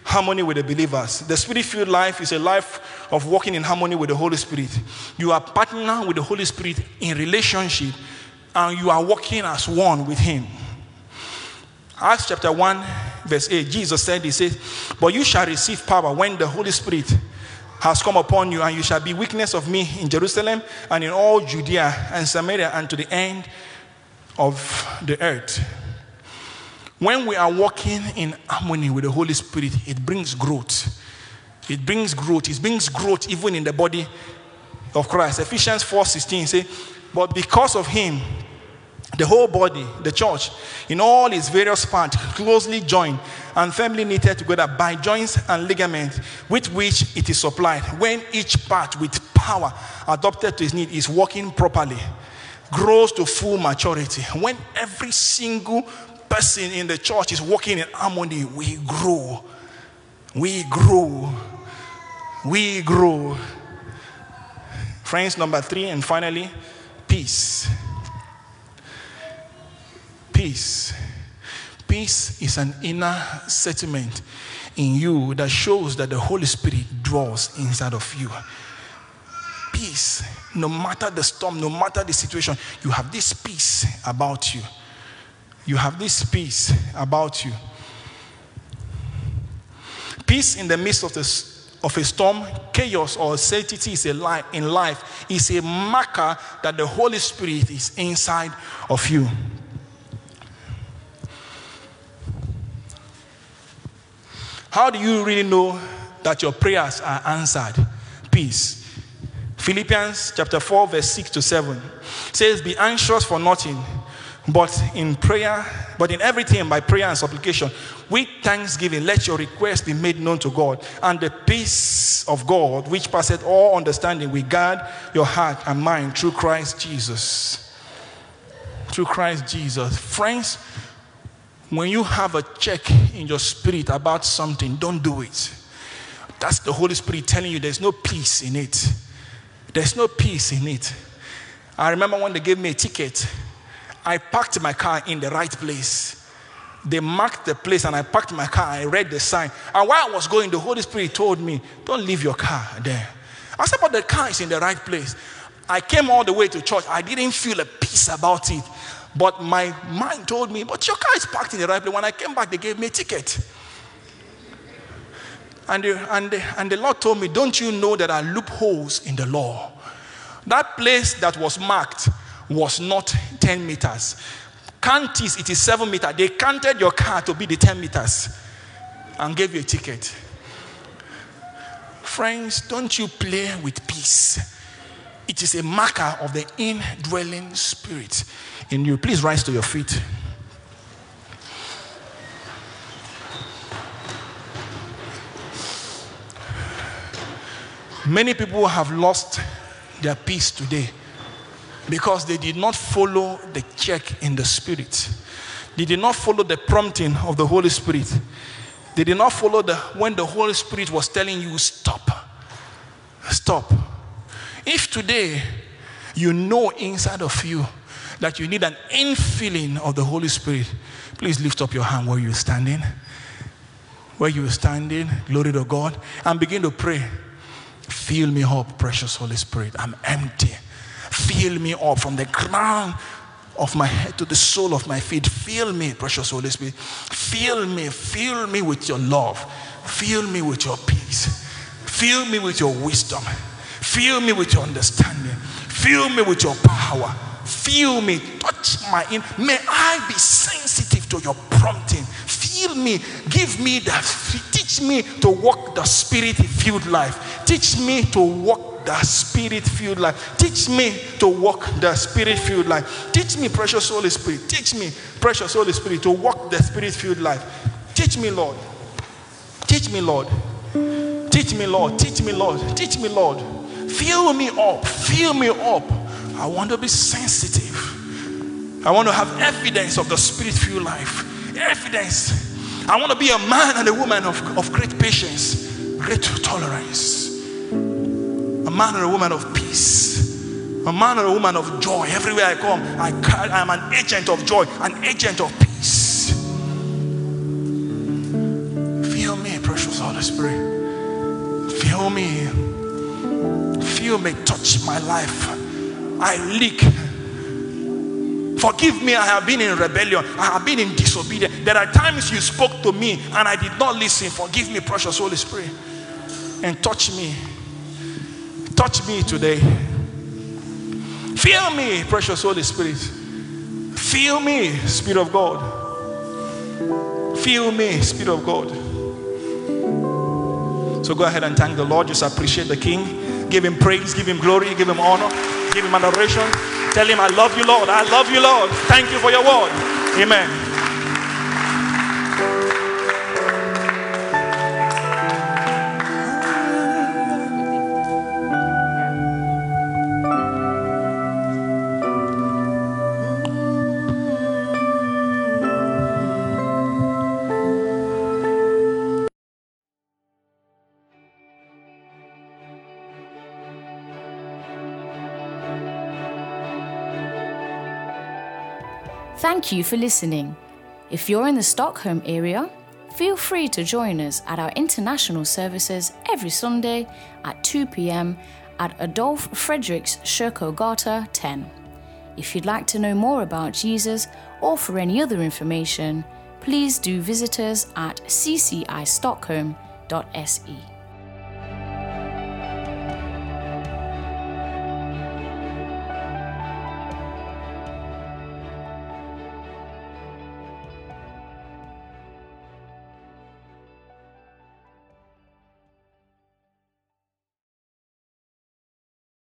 harmony 0.04 0.42
with 0.42 0.56
the 0.56 0.62
believers. 0.62 1.20
The 1.20 1.36
spirit 1.36 1.64
filled 1.64 1.88
life 1.88 2.20
is 2.20 2.32
a 2.32 2.38
life 2.38 3.08
of 3.12 3.26
walking 3.26 3.56
in 3.56 3.62
harmony 3.62 3.96
with 3.96 4.08
the 4.08 4.16
Holy 4.16 4.36
Spirit. 4.36 4.70
You 5.18 5.32
are 5.32 5.40
partner 5.40 6.06
with 6.06 6.16
the 6.16 6.22
Holy 6.22 6.44
Spirit 6.44 6.80
in 7.00 7.18
relationship 7.18 7.92
and 8.54 8.78
you 8.78 8.88
are 8.88 9.02
walking 9.02 9.40
as 9.44 9.68
one 9.68 10.06
with 10.06 10.18
Him. 10.18 10.46
Acts 12.00 12.28
chapter 12.28 12.52
1, 12.52 12.84
verse 13.26 13.50
8, 13.50 13.68
Jesus 13.68 14.02
said, 14.02 14.22
He 14.22 14.30
said, 14.30 14.56
But 15.00 15.12
you 15.12 15.24
shall 15.24 15.44
receive 15.44 15.84
power 15.86 16.14
when 16.14 16.38
the 16.38 16.46
Holy 16.46 16.70
Spirit 16.70 17.12
has 17.80 18.02
come 18.02 18.16
upon 18.16 18.52
you, 18.52 18.62
and 18.62 18.76
you 18.76 18.82
shall 18.82 19.00
be 19.00 19.12
witness 19.12 19.54
of 19.54 19.68
me 19.68 19.88
in 20.00 20.08
Jerusalem 20.08 20.62
and 20.90 21.02
in 21.02 21.10
all 21.10 21.40
Judea 21.40 22.10
and 22.12 22.28
Samaria 22.28 22.70
and 22.74 22.88
to 22.90 22.96
the 22.96 23.12
end 23.12 23.48
of 24.38 25.00
the 25.04 25.20
earth. 25.22 25.58
When 26.98 27.26
we 27.26 27.36
are 27.36 27.50
walking 27.50 28.02
in 28.16 28.36
harmony 28.46 28.90
with 28.90 29.04
the 29.04 29.10
Holy 29.10 29.34
Spirit, 29.34 29.72
it 29.86 30.04
brings 30.04 30.34
growth. 30.34 31.00
It 31.68 31.84
brings 31.86 32.14
growth. 32.14 32.48
It 32.48 32.60
brings 32.60 32.88
growth 32.88 33.28
even 33.28 33.54
in 33.54 33.64
the 33.64 33.72
body 33.72 34.06
of 34.94 35.08
Christ. 35.08 35.40
Ephesians 35.40 35.82
4:16 35.82 36.46
say, 36.46 36.66
But 37.14 37.34
because 37.34 37.76
of 37.76 37.86
him, 37.86 38.20
the 39.16 39.26
whole 39.26 39.48
body, 39.48 39.84
the 40.02 40.12
church, 40.12 40.50
in 40.88 41.00
all 41.00 41.32
its 41.32 41.48
various 41.48 41.84
parts, 41.84 42.16
closely 42.34 42.80
joined 42.80 43.18
and 43.56 43.74
firmly 43.74 44.04
knitted 44.04 44.38
together 44.38 44.66
by 44.66 44.94
joints 44.94 45.38
and 45.48 45.66
ligaments 45.66 46.20
with 46.48 46.72
which 46.72 47.16
it 47.16 47.28
is 47.28 47.40
supplied. 47.40 47.82
When 47.98 48.22
each 48.32 48.68
part 48.68 49.00
with 49.00 49.18
power 49.34 49.72
adopted 50.06 50.56
to 50.58 50.64
its 50.64 50.74
need 50.74 50.90
is 50.90 51.08
working 51.08 51.50
properly, 51.50 51.98
grows 52.70 53.12
to 53.12 53.26
full 53.26 53.58
maturity. 53.58 54.22
When 54.38 54.56
every 54.76 55.10
single 55.12 55.82
person 56.28 56.70
in 56.72 56.86
the 56.86 56.96
church 56.96 57.32
is 57.32 57.42
working 57.42 57.78
in 57.78 57.86
harmony, 57.92 58.44
we 58.44 58.76
grow. 58.86 59.44
We 60.34 60.64
grow. 60.70 61.32
We 62.46 62.82
grow. 62.82 63.36
Friends, 65.02 65.36
number 65.36 65.60
three, 65.60 65.86
and 65.86 66.04
finally, 66.04 66.48
peace. 67.08 67.68
Peace. 70.32 70.94
Peace 71.88 72.40
is 72.40 72.56
an 72.56 72.72
inner 72.82 73.20
settlement 73.48 74.22
in 74.76 74.94
you 74.94 75.34
that 75.34 75.50
shows 75.50 75.96
that 75.96 76.10
the 76.10 76.18
Holy 76.18 76.46
Spirit 76.46 77.02
dwells 77.02 77.58
inside 77.58 77.92
of 77.92 78.14
you. 78.14 78.30
Peace. 79.80 80.22
No 80.54 80.68
matter 80.68 81.08
the 81.08 81.22
storm, 81.22 81.58
no 81.58 81.70
matter 81.70 82.04
the 82.04 82.12
situation, 82.12 82.54
you 82.84 82.90
have 82.90 83.10
this 83.10 83.32
peace 83.32 83.86
about 84.06 84.54
you. 84.54 84.60
You 85.64 85.76
have 85.76 85.98
this 85.98 86.22
peace 86.22 86.70
about 86.94 87.42
you. 87.46 87.52
Peace 90.26 90.56
in 90.56 90.68
the 90.68 90.76
midst 90.76 91.02
of, 91.02 91.14
the, 91.14 91.20
of 91.82 91.96
a 91.96 92.04
storm, 92.04 92.44
chaos, 92.74 93.16
or 93.16 93.32
uncertainty 93.32 93.94
is 93.94 94.04
a 94.04 94.12
li- 94.12 94.42
in 94.52 94.68
life 94.68 95.24
is 95.30 95.50
a 95.50 95.62
marker 95.62 96.36
that 96.62 96.76
the 96.76 96.86
Holy 96.86 97.18
Spirit 97.18 97.70
is 97.70 97.96
inside 97.96 98.52
of 98.90 99.08
you. 99.08 99.26
How 104.70 104.90
do 104.90 104.98
you 104.98 105.24
really 105.24 105.48
know 105.48 105.80
that 106.22 106.42
your 106.42 106.52
prayers 106.52 107.00
are 107.00 107.22
answered? 107.24 107.86
Peace. 108.30 108.79
Philippians 109.60 110.32
chapter 110.34 110.58
4, 110.58 110.86
verse 110.86 111.10
6 111.10 111.30
to 111.30 111.42
7 111.42 111.80
says, 112.32 112.62
Be 112.62 112.74
anxious 112.78 113.24
for 113.24 113.38
nothing, 113.38 113.76
but 114.48 114.82
in 114.94 115.14
prayer, 115.16 115.66
but 115.98 116.10
in 116.10 116.22
everything 116.22 116.66
by 116.66 116.80
prayer 116.80 117.08
and 117.08 117.18
supplication, 117.18 117.70
with 118.08 118.26
thanksgiving, 118.42 119.04
let 119.04 119.26
your 119.26 119.36
requests 119.36 119.82
be 119.82 119.92
made 119.92 120.18
known 120.18 120.38
to 120.38 120.50
God. 120.50 120.82
And 121.02 121.20
the 121.20 121.30
peace 121.30 122.26
of 122.26 122.46
God, 122.46 122.88
which 122.88 123.12
passeth 123.12 123.44
all 123.44 123.76
understanding, 123.76 124.32
will 124.32 124.42
guard 124.42 124.80
your 125.14 125.26
heart 125.26 125.58
and 125.66 125.78
mind 125.78 126.16
through 126.16 126.32
Christ 126.32 126.80
Jesus. 126.80 127.70
Through 128.88 129.04
Christ 129.04 129.46
Jesus. 129.46 129.94
Friends, 129.98 130.56
when 131.68 131.90
you 131.90 132.02
have 132.02 132.34
a 132.34 132.42
check 132.58 132.90
in 133.14 133.26
your 133.26 133.38
spirit 133.38 133.90
about 133.90 134.24
something, 134.24 134.76
don't 134.76 135.02
do 135.02 135.20
it. 135.20 135.54
That's 136.40 136.60
the 136.60 136.72
Holy 136.72 136.94
Spirit 136.94 137.26
telling 137.26 137.52
you 137.52 137.58
there's 137.58 137.80
no 137.80 137.92
peace 137.92 138.40
in 138.40 138.56
it. 138.56 138.90
There's 139.72 139.96
no 139.96 140.08
peace 140.08 140.52
in 140.52 140.66
it. 140.66 140.94
I 141.78 141.90
remember 141.90 142.18
when 142.18 142.32
they 142.32 142.40
gave 142.40 142.58
me 142.58 142.70
a 142.70 142.74
ticket, 142.74 143.26
I 144.04 144.18
parked 144.18 144.60
my 144.60 144.72
car 144.72 145.02
in 145.06 145.20
the 145.20 145.30
right 145.30 145.50
place. 145.50 146.16
They 146.84 147.00
marked 147.00 147.44
the 147.44 147.54
place 147.54 147.84
and 147.84 147.94
I 147.94 148.02
parked 148.02 148.32
my 148.32 148.46
car. 148.46 148.66
I 148.66 148.84
read 148.84 149.10
the 149.10 149.20
sign. 149.20 149.50
And 149.74 149.88
while 149.88 150.08
I 150.08 150.10
was 150.10 150.26
going, 150.26 150.50
the 150.50 150.58
Holy 150.58 150.82
Spirit 150.82 151.14
told 151.14 151.38
me, 151.38 151.60
Don't 151.84 152.04
leave 152.04 152.22
your 152.22 152.34
car 152.34 152.66
there. 152.82 153.08
I 153.58 153.66
said, 153.66 153.78
But 153.80 153.92
the 153.92 154.02
car 154.02 154.30
is 154.30 154.40
in 154.40 154.48
the 154.48 154.58
right 154.58 154.76
place. 154.78 155.14
I 155.68 155.80
came 155.80 156.10
all 156.10 156.24
the 156.24 156.32
way 156.32 156.48
to 156.48 156.60
church. 156.62 156.84
I 156.88 157.02
didn't 157.02 157.32
feel 157.32 157.60
a 157.60 157.64
peace 157.64 158.08
about 158.08 158.50
it. 158.50 158.64
But 159.14 159.42
my 159.42 159.74
mind 159.90 160.26
told 160.26 160.50
me, 160.50 160.64
But 160.64 160.86
your 160.86 160.96
car 160.96 161.16
is 161.16 161.26
parked 161.26 161.54
in 161.54 161.60
the 161.60 161.66
right 161.66 161.82
place. 161.82 161.94
When 161.94 162.04
I 162.04 162.10
came 162.10 162.34
back, 162.34 162.50
they 162.50 162.56
gave 162.56 162.78
me 162.78 162.86
a 162.86 162.90
ticket. 162.90 163.38
And 165.70 165.84
the, 165.84 166.12
and, 166.12 166.30
the, 166.32 166.42
and 166.58 166.70
the 166.70 166.76
Lord 166.76 167.00
told 167.00 167.20
me, 167.20 167.28
Don't 167.28 167.60
you 167.60 167.70
know 167.70 167.94
there 167.94 168.10
are 168.10 168.22
loopholes 168.22 169.06
in 169.06 169.14
the 169.14 169.24
law? 169.26 169.70
That 170.48 170.76
place 170.76 171.14
that 171.20 171.36
was 171.36 171.60
marked 171.60 172.08
was 172.48 172.80
not 172.80 173.14
10 173.38 173.64
meters. 173.64 174.16
Count 174.80 175.20
it, 175.20 175.38
it 175.38 175.48
is 175.48 175.60
7 175.60 175.88
meters. 175.88 176.14
They 176.16 176.28
counted 176.30 176.80
your 176.80 176.90
car 176.90 177.22
to 177.22 177.34
be 177.34 177.46
the 177.46 177.54
10 177.56 177.80
meters 177.80 178.36
and 179.20 179.36
gave 179.36 179.54
you 179.54 179.60
a 179.60 179.62
ticket. 179.62 180.06
Friends, 182.02 182.66
don't 182.66 182.98
you 182.98 183.06
play 183.06 183.54
with 183.62 183.86
peace. 183.86 184.58
It 185.28 185.40
is 185.44 185.54
a 185.54 185.62
marker 185.62 186.18
of 186.20 186.32
the 186.32 186.44
indwelling 186.58 187.54
spirit 187.54 188.24
in 188.70 188.84
you. 188.84 188.98
Please 188.98 189.22
rise 189.22 189.44
to 189.44 189.52
your 189.52 189.62
feet. 189.62 190.02
Many 198.06 198.34
people 198.34 198.66
have 198.66 198.90
lost 198.90 199.40
their 200.00 200.14
peace 200.14 200.50
today 200.50 200.88
because 201.88 202.24
they 202.24 202.36
did 202.36 202.56
not 202.56 202.74
follow 202.74 203.38
the 203.52 203.62
check 203.76 204.22
in 204.22 204.36
the 204.36 204.44
spirit. 204.44 205.10
They 205.76 205.84
did 205.84 205.98
not 205.98 206.14
follow 206.14 206.42
the 206.42 206.56
prompting 206.56 207.14
of 207.16 207.36
the 207.36 207.46
Holy 207.46 207.68
Spirit. 207.68 208.12
They 208.96 209.04
did 209.04 209.18
not 209.18 209.32
follow 209.32 209.62
the 209.62 209.76
when 209.96 210.14
the 210.14 210.24
Holy 210.24 210.54
Spirit 210.54 210.90
was 210.90 211.08
telling 211.08 211.40
you 211.40 211.58
stop. 211.58 212.10
Stop. 213.30 213.72
If 214.64 214.90
today 214.90 215.42
you 216.14 216.32
know 216.32 216.70
inside 216.70 217.22
of 217.22 217.44
you 217.44 217.66
that 218.18 218.38
you 218.38 218.48
need 218.48 218.62
an 218.62 218.76
infilling 218.90 219.78
of 219.78 219.94
the 219.94 220.04
Holy 220.04 220.28
Spirit, 220.28 220.72
please 221.18 221.40
lift 221.40 221.62
up 221.62 221.72
your 221.74 221.84
hand 221.84 222.08
where 222.08 222.18
you're 222.18 222.32
standing. 222.32 222.82
Where 224.18 224.30
you're 224.30 224.50
standing, 224.50 225.08
glory 225.26 225.52
to 225.52 225.64
God, 225.64 225.96
and 226.24 226.38
begin 226.38 226.62
to 226.62 226.70
pray. 226.70 227.02
Fill 227.90 228.30
me 228.30 228.42
up, 228.42 228.78
precious 228.78 229.16
Holy 229.16 229.36
Spirit. 229.36 229.74
I'm 229.78 229.96
empty. 230.04 230.54
Fill 231.10 231.58
me 231.58 231.74
up 231.74 231.98
from 231.98 232.16
the 232.16 232.26
crown 232.26 232.94
of 233.58 233.76
my 233.76 233.86
head 233.86 234.16
to 234.18 234.24
the 234.24 234.34
sole 234.34 234.74
of 234.74 234.86
my 234.86 235.00
feet. 235.00 235.26
Fill 235.26 235.72
me, 235.72 235.94
precious 235.94 236.30
Holy 236.30 236.50
Spirit. 236.50 236.74
Fill 236.74 237.66
me, 237.66 237.88
fill 237.88 238.46
me 238.46 238.62
with 238.62 238.88
your 238.88 238.98
love. 238.98 239.38
Fill 239.84 240.22
me 240.22 240.42
with 240.42 240.64
your 240.64 240.76
peace. 240.78 241.46
Fill 241.84 242.24
me 242.26 242.38
with 242.38 242.60
your 242.60 242.72
wisdom. 242.74 243.22
Fill 243.80 244.20
me 244.20 244.32
with 244.32 244.54
your 244.54 244.62
understanding. 244.62 245.34
Fill 245.68 246.08
me 246.08 246.22
with 246.22 246.42
your 246.42 246.54
power. 246.64 247.14
Feel 247.44 248.00
me. 248.00 248.20
Touch 248.38 248.80
my 248.92 249.04
in. 249.10 249.22
May 249.38 249.58
I 249.68 250.04
be 250.08 250.14
sensitive 250.14 251.08
to 251.10 251.20
your 251.20 251.34
prompting. 251.50 252.04
Feel 252.60 252.74
me. 252.74 252.98
Give 253.28 253.58
me 253.60 253.78
that. 253.80 254.04
Teach 254.52 254.82
me 254.82 255.02
to 255.20 255.30
walk 255.30 255.74
the 255.74 255.84
spirit 255.84 256.36
filled 256.36 256.86
life. 256.86 257.44
Teach 257.46 257.78
me 257.78 258.02
to 258.12 258.20
walk 258.20 258.84
the 258.84 258.94
spirit 259.02 259.64
filled 259.64 259.98
life. 259.98 260.36
Teach 260.36 260.68
me 260.68 261.02
to 261.18 261.28
walk 261.28 261.64
the 261.80 261.94
spirit 261.94 262.38
filled 262.38 262.66
life. 262.66 263.10
Teach 263.12 263.38
me, 263.38 263.48
precious 263.48 263.88
Holy 263.88 264.10
Spirit. 264.10 264.48
Teach 264.48 264.74
me, 264.74 264.90
precious 265.20 265.54
Holy 265.54 265.72
Spirit, 265.72 266.02
to 266.02 266.10
walk 266.10 266.50
the 266.50 266.62
spirit 266.62 266.92
filled 266.92 267.18
life. 267.18 267.42
Teach 267.94 268.18
me, 268.18 268.30
Lord. 268.30 268.56
Teach 269.66 269.90
me, 269.90 270.00
Lord. 270.00 270.28
Teach 271.30 271.54
me, 271.54 271.66
Lord. 271.66 271.98
Teach 271.98 272.22
me, 272.22 272.32
Lord. 272.32 272.76
Teach 272.76 272.98
me, 272.98 273.08
Lord. 273.08 273.40
Fill 273.90 274.32
me 274.32 274.48
up. 274.48 274.86
Fill 274.86 275.34
me 275.34 275.48
up. 275.48 275.90
I 276.36 276.46
want 276.46 276.70
to 276.70 276.78
be 276.78 276.88
sensitive. 276.88 278.86
I 278.86 278.90
want 278.90 279.08
to 279.08 279.14
have 279.14 279.40
evidence 279.40 279.96
of 279.98 280.08
the 280.08 280.16
spirit 280.16 280.54
filled 280.54 280.84
life. 280.84 281.56
Evidence. 281.56 282.49
I 282.88 282.96
want 282.98 283.12
to 283.12 283.18
be 283.18 283.30
a 283.30 283.38
man 283.38 283.76
and 283.76 283.88
a 283.88 283.94
woman 283.94 284.24
of, 284.24 284.58
of 284.58 284.72
great 284.72 284.98
patience, 284.98 285.70
great 285.98 286.22
tolerance. 286.42 287.28
A 287.72 288.70
man 288.70 288.94
and 288.94 289.04
a 289.04 289.08
woman 289.08 289.32
of 289.32 289.54
peace. 289.54 290.10
A 290.86 290.92
man 290.92 291.18
and 291.18 291.28
a 291.28 291.32
woman 291.32 291.56
of 291.56 291.80
joy. 291.80 292.06
Everywhere 292.08 292.46
I 292.46 292.54
come, 292.54 292.80
I, 292.98 293.10
I 293.52 293.60
am 293.60 293.70
an 293.70 293.92
agent 293.92 294.28
of 294.28 294.44
joy, 294.46 294.64
an 294.80 295.04
agent 295.04 295.40
of 295.40 295.52
peace. 295.60 296.32
Feel 299.12 299.36
me, 299.36 299.58
precious 299.58 299.98
Holy 299.98 300.22
Spirit. 300.22 301.72
Feel 301.82 302.10
me. 302.10 302.46
Feel 303.84 304.18
me. 304.18 304.32
Touch 304.44 304.84
my 304.86 304.98
life. 305.00 305.48
I 306.20 306.36
leak. 306.58 306.82
Forgive 308.60 309.02
me, 309.02 309.14
I 309.14 309.24
have 309.24 309.46
been 309.46 309.62
in 309.62 309.76
rebellion. 309.78 310.22
I 310.38 310.52
have 310.52 310.66
been 310.66 310.78
in 310.78 310.94
disobedience. 310.94 311.64
There 311.64 311.76
are 311.76 311.86
times 311.86 312.30
you 312.30 312.40
spoke 312.40 312.82
to 312.82 312.92
me 312.92 313.14
and 313.32 313.48
I 313.48 313.56
did 313.56 313.72
not 313.78 313.96
listen. 313.96 314.28
Forgive 314.28 314.70
me, 314.70 314.80
precious 314.80 315.18
Holy 315.18 315.36
Spirit. 315.36 315.70
And 316.62 316.82
touch 316.82 317.10
me. 317.16 317.34
Touch 318.76 319.06
me 319.06 319.22
today. 319.22 319.58
Feel 321.36 321.70
me, 321.70 322.04
precious 322.04 322.42
Holy 322.42 322.62
Spirit. 322.62 322.98
Feel 323.96 324.40
me, 324.40 324.76
Spirit 324.86 325.20
of 325.22 325.32
God. 325.32 325.58
Feel 327.38 327.72
me, 327.72 327.98
Spirit 328.02 328.28
of 328.28 328.44
God. 328.44 328.68
So 331.06 331.14
go 331.14 331.24
ahead 331.24 331.44
and 331.44 331.56
thank 331.56 331.76
the 331.76 331.84
Lord. 331.84 332.08
Just 332.08 332.22
appreciate 332.22 332.68
the 332.68 332.76
King. 332.76 333.48
Give 333.48 333.64
him 333.64 333.76
praise, 333.76 334.12
give 334.12 334.26
him 334.26 334.38
glory, 334.38 334.74
give 334.74 334.88
him 334.88 335.00
honor, 335.00 335.30
give 335.72 335.82
him 335.84 335.94
adoration. 335.94 336.79
Tell 336.92 337.06
him, 337.06 337.20
I 337.20 337.28
love 337.28 337.56
you, 337.56 337.64
Lord. 337.64 337.88
I 337.88 338.02
love 338.10 338.30
you, 338.30 338.42
Lord. 338.42 338.70
Thank 338.90 339.12
you 339.12 339.18
for 339.18 339.30
your 339.30 339.44
word. 339.44 339.70
Amen. 340.18 340.59
Thank 369.60 369.72
you 369.72 369.84
for 369.84 369.98
listening. 369.98 370.56
If 371.10 371.28
you're 371.28 371.46
in 371.46 371.54
the 371.54 371.62
Stockholm 371.62 372.22
area, 372.24 372.70
feel 373.14 373.36
free 373.36 373.68
to 373.68 373.84
join 373.84 374.18
us 374.18 374.40
at 374.46 374.58
our 374.58 374.72
international 374.74 375.44
services 375.44 376.14
every 376.30 376.48
Sunday 376.48 377.06
at 377.44 377.62
2 377.62 377.84
pm 377.84 378.38
at 378.78 378.96
Adolf 378.98 379.50
Fredriks 379.50 380.16
Kyrkogata 380.22 381.28
10. 381.34 381.70
If 382.38 382.54
you'd 382.54 382.64
like 382.64 382.86
to 382.86 382.98
know 382.98 383.14
more 383.14 383.42
about 383.42 383.74
Jesus 383.74 384.28
or 384.62 384.78
for 384.78 384.98
any 384.98 385.20
other 385.20 385.42
information, 385.42 386.24
please 386.60 386.98
do 386.98 387.20
visit 387.20 387.60
us 387.60 387.92
at 387.96 388.18
ccistockholm.se. 388.28 390.89